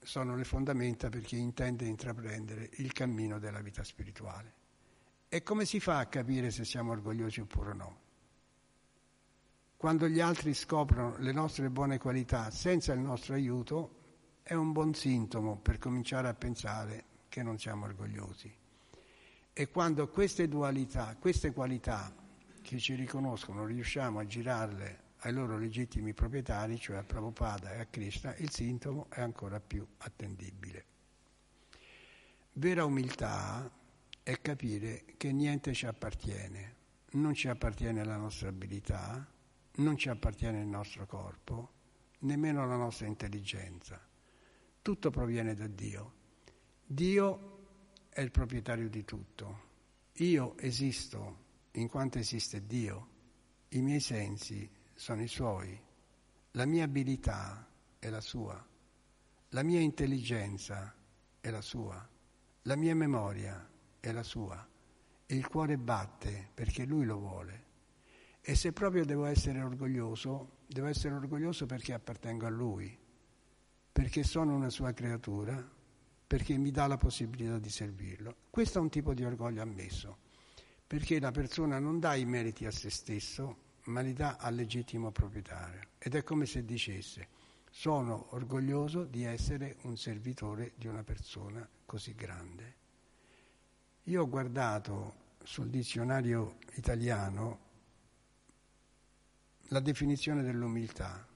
sono 0.00 0.36
le 0.36 0.44
fondamenta 0.44 1.08
per 1.08 1.22
chi 1.22 1.38
intende 1.38 1.84
intraprendere 1.84 2.70
il 2.76 2.92
cammino 2.92 3.38
della 3.38 3.60
vita 3.60 3.82
spirituale. 3.82 4.54
E 5.28 5.42
come 5.42 5.64
si 5.64 5.80
fa 5.80 5.98
a 5.98 6.06
capire 6.06 6.50
se 6.50 6.64
siamo 6.64 6.92
orgogliosi 6.92 7.40
oppure 7.40 7.74
no? 7.74 8.06
Quando 9.78 10.08
gli 10.08 10.18
altri 10.18 10.54
scoprono 10.54 11.18
le 11.18 11.30
nostre 11.30 11.70
buone 11.70 11.98
qualità 11.98 12.50
senza 12.50 12.92
il 12.92 12.98
nostro 12.98 13.34
aiuto, 13.34 14.40
è 14.42 14.52
un 14.54 14.72
buon 14.72 14.92
sintomo 14.92 15.56
per 15.56 15.78
cominciare 15.78 16.26
a 16.26 16.34
pensare 16.34 17.04
che 17.28 17.44
non 17.44 17.60
siamo 17.60 17.84
orgogliosi. 17.84 18.52
E 19.52 19.68
quando 19.68 20.08
queste 20.08 20.48
dualità, 20.48 21.14
queste 21.16 21.52
qualità 21.52 22.12
che 22.60 22.78
ci 22.78 22.94
riconoscono, 22.94 23.64
riusciamo 23.66 24.18
a 24.18 24.26
girarle 24.26 25.02
ai 25.18 25.32
loro 25.32 25.56
legittimi 25.56 26.12
proprietari, 26.12 26.76
cioè 26.80 26.96
a 26.96 27.04
Prabhupada 27.04 27.74
e 27.74 27.78
a 27.78 27.86
Krishna, 27.86 28.34
il 28.38 28.50
sintomo 28.50 29.06
è 29.10 29.20
ancora 29.20 29.60
più 29.60 29.86
attendibile. 29.98 30.84
Vera 32.54 32.84
umiltà 32.84 33.70
è 34.24 34.40
capire 34.40 35.04
che 35.16 35.30
niente 35.30 35.72
ci 35.72 35.86
appartiene, 35.86 36.74
non 37.12 37.32
ci 37.32 37.46
appartiene 37.46 38.02
la 38.02 38.16
nostra 38.16 38.48
abilità, 38.48 39.36
non 39.78 39.96
ci 39.96 40.08
appartiene 40.08 40.60
il 40.60 40.66
nostro 40.66 41.06
corpo, 41.06 41.72
nemmeno 42.20 42.66
la 42.66 42.76
nostra 42.76 43.06
intelligenza. 43.06 44.00
Tutto 44.82 45.10
proviene 45.10 45.54
da 45.54 45.66
Dio. 45.66 46.14
Dio 46.84 47.56
è 48.08 48.20
il 48.20 48.30
proprietario 48.30 48.88
di 48.88 49.04
tutto. 49.04 49.66
Io 50.14 50.56
esisto 50.58 51.46
in 51.72 51.88
quanto 51.88 52.18
esiste 52.18 52.66
Dio. 52.66 53.16
I 53.68 53.82
miei 53.82 54.00
sensi 54.00 54.68
sono 54.94 55.22
i 55.22 55.28
suoi, 55.28 55.78
la 56.52 56.64
mia 56.64 56.84
abilità 56.84 57.68
è 57.98 58.08
la 58.08 58.20
sua, 58.20 58.66
la 59.50 59.62
mia 59.62 59.80
intelligenza 59.80 60.94
è 61.40 61.50
la 61.50 61.60
sua, 61.60 62.08
la 62.62 62.76
mia 62.76 62.94
memoria 62.94 63.70
è 64.00 64.10
la 64.10 64.22
sua, 64.22 64.66
il 65.26 65.46
cuore 65.46 65.76
batte 65.76 66.50
perché 66.54 66.84
lui 66.84 67.04
lo 67.04 67.18
vuole. 67.18 67.66
E 68.48 68.54
se 68.54 68.72
proprio 68.72 69.04
devo 69.04 69.26
essere 69.26 69.60
orgoglioso, 69.60 70.60
devo 70.66 70.86
essere 70.86 71.14
orgoglioso 71.14 71.66
perché 71.66 71.92
appartengo 71.92 72.46
a 72.46 72.48
lui, 72.48 72.98
perché 73.92 74.22
sono 74.22 74.54
una 74.54 74.70
sua 74.70 74.94
creatura, 74.94 75.62
perché 76.26 76.56
mi 76.56 76.70
dà 76.70 76.86
la 76.86 76.96
possibilità 76.96 77.58
di 77.58 77.68
servirlo. 77.68 78.36
Questo 78.48 78.78
è 78.78 78.80
un 78.80 78.88
tipo 78.88 79.12
di 79.12 79.22
orgoglio 79.22 79.60
ammesso, 79.60 80.16
perché 80.86 81.20
la 81.20 81.30
persona 81.30 81.78
non 81.78 82.00
dà 82.00 82.14
i 82.14 82.24
meriti 82.24 82.64
a 82.64 82.70
se 82.70 82.88
stesso, 82.88 83.56
ma 83.88 84.00
li 84.00 84.14
dà 84.14 84.36
al 84.40 84.54
legittimo 84.54 85.10
proprietario. 85.10 85.82
Ed 85.98 86.14
è 86.14 86.24
come 86.24 86.46
se 86.46 86.64
dicesse, 86.64 87.28
sono 87.70 88.28
orgoglioso 88.30 89.04
di 89.04 89.24
essere 89.24 89.76
un 89.82 89.98
servitore 89.98 90.72
di 90.74 90.86
una 90.86 91.04
persona 91.04 91.68
così 91.84 92.14
grande. 92.14 92.76
Io 94.04 94.22
ho 94.22 94.26
guardato 94.26 95.36
sul 95.42 95.68
dizionario 95.68 96.56
italiano 96.76 97.66
la 99.68 99.80
definizione 99.80 100.42
dell'umiltà 100.42 101.26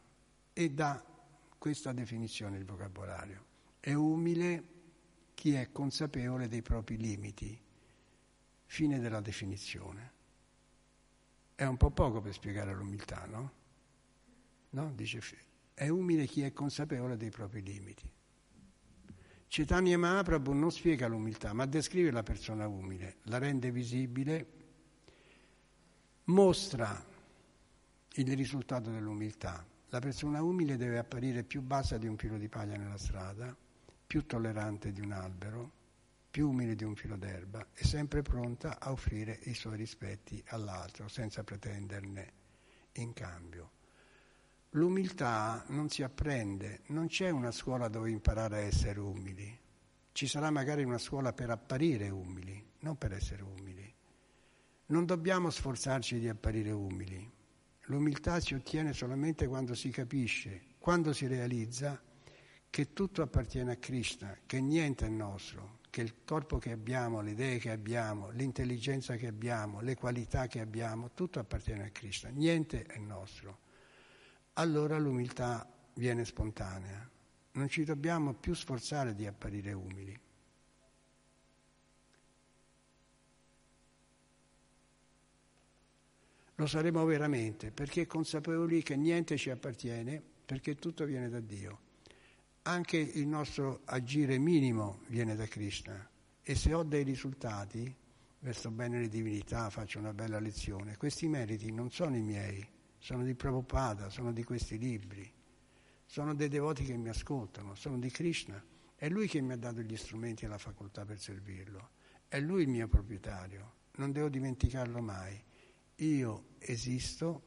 e 0.52 0.70
dà 0.70 1.04
questa 1.58 1.92
definizione 1.92 2.58
il 2.58 2.64
vocabolario. 2.64 3.44
È 3.80 3.92
umile 3.92 4.64
chi 5.34 5.54
è 5.54 5.70
consapevole 5.72 6.48
dei 6.48 6.62
propri 6.62 6.96
limiti. 6.96 7.60
Fine 8.64 8.98
della 8.98 9.20
definizione. 9.20 10.12
È 11.54 11.64
un 11.64 11.76
po' 11.76 11.90
poco 11.90 12.20
per 12.20 12.32
spiegare 12.32 12.72
l'umiltà, 12.74 13.26
no? 13.26 13.52
No? 14.70 14.92
Dice, 14.94 15.20
è 15.74 15.88
umile 15.88 16.26
chi 16.26 16.42
è 16.42 16.52
consapevole 16.52 17.16
dei 17.16 17.30
propri 17.30 17.62
limiti. 17.62 18.10
Chaitanya 19.48 19.98
Mahaprabhu 19.98 20.52
non 20.52 20.72
spiega 20.72 21.06
l'umiltà, 21.06 21.52
ma 21.52 21.66
descrive 21.66 22.10
la 22.10 22.22
persona 22.22 22.66
umile, 22.66 23.18
la 23.24 23.36
rende 23.36 23.70
visibile, 23.70 24.46
mostra 26.24 27.10
il 28.16 28.36
risultato 28.36 28.90
dell'umiltà. 28.90 29.64
La 29.88 29.98
persona 29.98 30.42
umile 30.42 30.76
deve 30.76 30.98
apparire 30.98 31.44
più 31.44 31.62
bassa 31.62 31.98
di 31.98 32.06
un 32.06 32.16
filo 32.16 32.36
di 32.36 32.48
paglia 32.48 32.76
nella 32.76 32.98
strada, 32.98 33.56
più 34.06 34.26
tollerante 34.26 34.92
di 34.92 35.00
un 35.00 35.12
albero, 35.12 35.70
più 36.30 36.48
umile 36.48 36.74
di 36.74 36.84
un 36.84 36.94
filo 36.94 37.16
d'erba 37.16 37.68
e 37.74 37.84
sempre 37.84 38.22
pronta 38.22 38.78
a 38.78 38.90
offrire 38.90 39.38
i 39.44 39.54
suoi 39.54 39.76
rispetti 39.76 40.42
all'altro 40.48 41.08
senza 41.08 41.44
pretenderne 41.44 42.32
in 42.92 43.12
cambio. 43.12 43.70
L'umiltà 44.70 45.64
non 45.68 45.90
si 45.90 46.02
apprende, 46.02 46.80
non 46.86 47.06
c'è 47.06 47.28
una 47.28 47.50
scuola 47.50 47.88
dove 47.88 48.10
imparare 48.10 48.56
a 48.56 48.60
essere 48.60 49.00
umili. 49.00 49.58
Ci 50.12 50.26
sarà 50.26 50.50
magari 50.50 50.84
una 50.84 50.98
scuola 50.98 51.32
per 51.32 51.50
apparire 51.50 52.08
umili, 52.08 52.62
non 52.80 52.96
per 52.96 53.12
essere 53.12 53.42
umili. 53.42 53.94
Non 54.86 55.04
dobbiamo 55.04 55.50
sforzarci 55.50 56.18
di 56.18 56.28
apparire 56.28 56.70
umili. 56.70 57.30
L'umiltà 57.86 58.38
si 58.40 58.54
ottiene 58.54 58.92
solamente 58.92 59.46
quando 59.46 59.74
si 59.74 59.90
capisce, 59.90 60.62
quando 60.78 61.12
si 61.12 61.26
realizza 61.26 62.00
che 62.70 62.92
tutto 62.92 63.22
appartiene 63.22 63.72
a 63.72 63.76
Krishna, 63.76 64.38
che 64.46 64.60
niente 64.60 65.06
è 65.06 65.08
nostro, 65.08 65.80
che 65.90 66.00
il 66.00 66.24
corpo 66.24 66.58
che 66.58 66.72
abbiamo, 66.72 67.20
le 67.20 67.32
idee 67.32 67.58
che 67.58 67.70
abbiamo, 67.70 68.30
l'intelligenza 68.30 69.16
che 69.16 69.26
abbiamo, 69.26 69.80
le 69.80 69.94
qualità 69.94 70.46
che 70.46 70.60
abbiamo, 70.60 71.10
tutto 71.12 71.38
appartiene 71.38 71.84
a 71.84 71.90
Krishna, 71.90 72.30
niente 72.30 72.84
è 72.84 72.98
nostro. 72.98 73.58
Allora 74.54 74.96
l'umiltà 74.98 75.70
viene 75.94 76.24
spontanea. 76.24 77.10
Non 77.52 77.68
ci 77.68 77.84
dobbiamo 77.84 78.32
più 78.32 78.54
sforzare 78.54 79.14
di 79.14 79.26
apparire 79.26 79.72
umili. 79.72 80.18
Lo 86.56 86.66
saremo 86.66 87.04
veramente 87.04 87.70
perché 87.70 88.06
consapevoli 88.06 88.82
che 88.82 88.96
niente 88.96 89.36
ci 89.36 89.50
appartiene, 89.50 90.22
perché 90.44 90.76
tutto 90.76 91.04
viene 91.04 91.28
da 91.28 91.40
Dio. 91.40 91.80
Anche 92.62 92.98
il 92.98 93.26
nostro 93.26 93.80
agire 93.86 94.38
minimo 94.38 95.00
viene 95.08 95.34
da 95.34 95.46
Krishna. 95.46 96.08
E 96.42 96.54
se 96.54 96.74
ho 96.74 96.82
dei 96.82 97.04
risultati, 97.04 97.94
verso 98.40 98.70
bene 98.70 99.00
le 99.00 99.08
divinità, 99.08 99.70
faccio 99.70 99.98
una 99.98 100.12
bella 100.12 100.40
lezione, 100.40 100.96
questi 100.96 101.28
meriti 101.28 101.70
non 101.72 101.90
sono 101.90 102.16
i 102.16 102.22
miei, 102.22 102.66
sono 102.98 103.24
di 103.24 103.34
Prabhupada, 103.34 104.10
sono 104.10 104.32
di 104.32 104.44
questi 104.44 104.78
libri, 104.78 105.30
sono 106.04 106.34
dei 106.34 106.48
devoti 106.48 106.84
che 106.84 106.96
mi 106.96 107.08
ascoltano, 107.08 107.74
sono 107.74 107.98
di 107.98 108.10
Krishna, 108.10 108.62
è 108.96 109.08
lui 109.08 109.26
che 109.26 109.40
mi 109.40 109.52
ha 109.52 109.56
dato 109.56 109.80
gli 109.80 109.96
strumenti 109.96 110.44
e 110.44 110.48
la 110.48 110.58
facoltà 110.58 111.04
per 111.04 111.18
servirlo, 111.18 111.90
è 112.28 112.38
lui 112.40 112.62
il 112.62 112.68
mio 112.68 112.86
proprietario, 112.88 113.74
non 113.96 114.12
devo 114.12 114.28
dimenticarlo 114.28 115.00
mai. 115.00 115.42
Io 116.02 116.54
esisto 116.58 117.42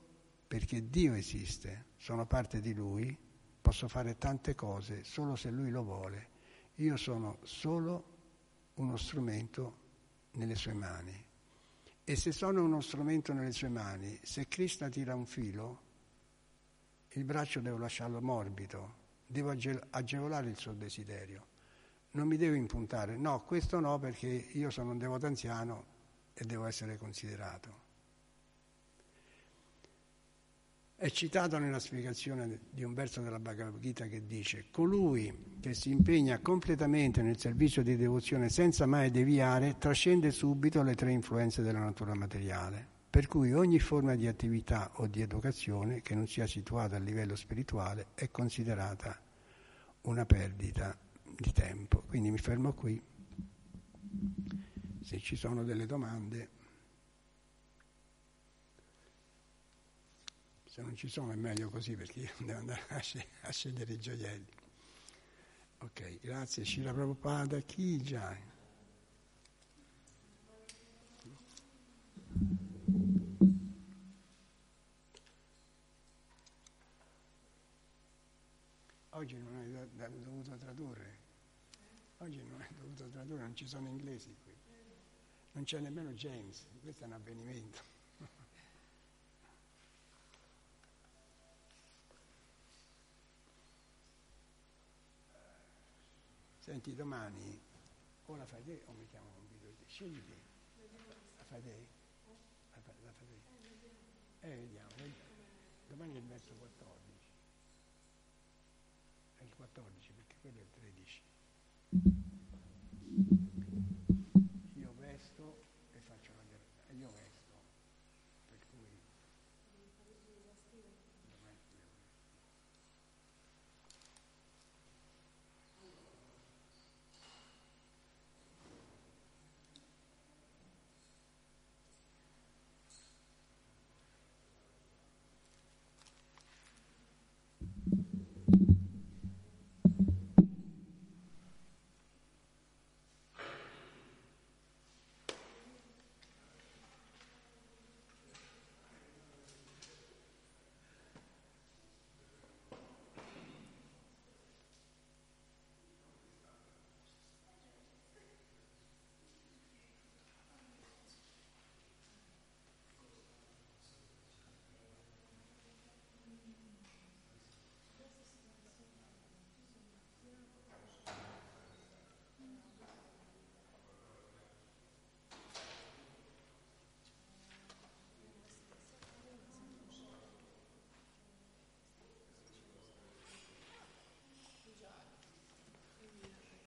perché 0.47 0.89
Dio 0.89 1.13
esiste, 1.13 1.87
sono 1.97 2.25
parte 2.25 2.61
di 2.61 2.73
lui 2.73 3.17
posso 3.65 3.87
fare 3.87 4.17
tante 4.17 4.53
cose 4.53 5.03
solo 5.03 5.35
se 5.35 5.49
lui 5.49 5.71
lo 5.71 5.83
vuole. 5.83 6.29
Io 6.75 6.97
sono 6.97 7.39
solo 7.41 8.13
uno 8.75 8.95
strumento 8.95 9.79
nelle 10.33 10.55
sue 10.55 10.73
mani. 10.73 11.25
E 12.03 12.15
se 12.15 12.31
sono 12.31 12.63
uno 12.63 12.79
strumento 12.81 13.33
nelle 13.33 13.51
sue 13.51 13.69
mani, 13.69 14.19
se 14.21 14.47
Krishna 14.47 14.87
tira 14.87 15.15
un 15.15 15.25
filo, 15.25 15.81
il 17.09 17.23
braccio 17.23 17.59
devo 17.59 17.79
lasciarlo 17.79 18.21
morbido, 18.21 18.97
devo 19.25 19.49
agevolare 19.89 20.49
il 20.49 20.57
suo 20.57 20.73
desiderio. 20.73 21.47
Non 22.11 22.27
mi 22.27 22.37
devo 22.37 22.55
impuntare, 22.55 23.17
no, 23.17 23.41
questo 23.41 23.79
no 23.79 23.97
perché 23.97 24.27
io 24.27 24.69
sono 24.69 24.91
un 24.91 24.99
devoto 24.99 25.25
anziano 25.25 25.85
e 26.33 26.45
devo 26.45 26.65
essere 26.65 26.97
considerato. 26.97 27.84
È 30.97 31.09
citato 31.09 31.57
nella 31.57 31.79
spiegazione 31.79 32.61
di 32.69 32.85
un 32.85 32.93
verso 32.93 33.19
della 33.19 33.37
Bhagavad 33.37 33.79
Gita 33.79 34.07
che 34.07 34.25
dice 34.25 34.67
colui 34.71 35.57
che 35.59 35.73
si 35.73 35.89
impegna 35.89 36.39
completamente 36.39 37.21
nel 37.21 37.37
servizio 37.37 37.83
di 37.83 37.97
devozione 37.97 38.47
senza 38.47 38.85
mai 38.85 39.11
deviare 39.11 39.75
trascende 39.77 40.31
subito 40.31 40.81
le 40.83 40.95
tre 40.95 41.11
influenze 41.11 41.61
della 41.61 41.79
natura 41.79 42.15
materiale. 42.15 42.87
Per 43.09 43.27
cui 43.27 43.53
ogni 43.53 43.77
forma 43.79 44.15
di 44.15 44.25
attività 44.25 44.89
o 44.95 45.07
di 45.07 45.21
educazione 45.21 46.01
che 46.01 46.15
non 46.15 46.27
sia 46.27 46.47
situata 46.47 46.95
a 46.95 46.99
livello 46.99 47.35
spirituale 47.35 48.07
è 48.15 48.31
considerata 48.31 49.19
una 50.03 50.25
perdita 50.25 50.97
di 51.37 51.51
tempo. 51.51 52.03
Quindi 52.07 52.31
mi 52.31 52.37
fermo 52.37 52.73
qui. 52.73 53.01
Se 55.01 55.19
ci 55.19 55.35
sono 55.35 55.65
delle 55.65 55.85
domande, 55.85 56.54
se 60.75 60.81
non 60.81 60.93
ci 60.97 61.07
sono 61.07 61.31
è 61.31 61.35
meglio 61.35 61.69
così 61.69 61.95
perché 61.95 62.19
io 62.19 62.31
devo 62.39 62.59
andare 62.59 62.81
a, 62.89 63.49
scegliere 63.49 63.93
i 63.93 63.97
gioielli. 63.97 64.53
Ok, 65.77 66.19
grazie. 66.19 66.65
Shila 66.65 66.91
Prabhupada, 66.91 67.61
chi 67.61 68.01
già? 68.03 68.37
Oggi 79.11 79.37
non 79.37 79.55
è 79.55 80.09
dovuto 80.09 80.57
tradurre, 80.57 81.19
oggi 82.17 82.43
non 82.43 82.61
è 82.61 82.67
dovuto 82.77 83.07
tradurre, 83.07 83.39
non 83.43 83.55
ci 83.55 83.65
sono 83.65 83.87
inglesi 83.87 84.35
qui, 84.43 84.53
non 85.53 85.63
c'è 85.63 85.79
nemmeno 85.79 86.11
James, 86.11 86.67
questo 86.81 87.03
è 87.03 87.07
un 87.07 87.13
avvenimento. 87.13 87.94
Senti, 96.65 96.95
domani 96.95 97.61
o 98.25 98.35
la 98.35 98.45
fai 98.47 98.63
te 98.63 98.81
o 98.87 98.93
mi 98.93 99.05
chiamo 99.05 99.29
un 99.37 99.47
video, 99.49 99.71
scegli 99.85 100.19
te, 100.25 100.41
la 101.37 101.43
fai 101.43 101.61
te? 101.61 101.87
La 102.73 102.81
fai, 102.81 102.95
la 103.03 103.11
fai 103.11 103.27
te? 103.27 104.47
Eh, 104.47 104.55
vediamo, 104.55 104.89
domani 105.85 106.15
è 106.15 106.17
il 106.17 106.25
verso 106.25 106.55
14 106.55 107.29
il 109.41 109.53
14 109.55 110.11
perché 110.13 110.35
quello 110.41 110.57
è 110.57 110.63
il 110.63 110.69
13. 110.71 111.21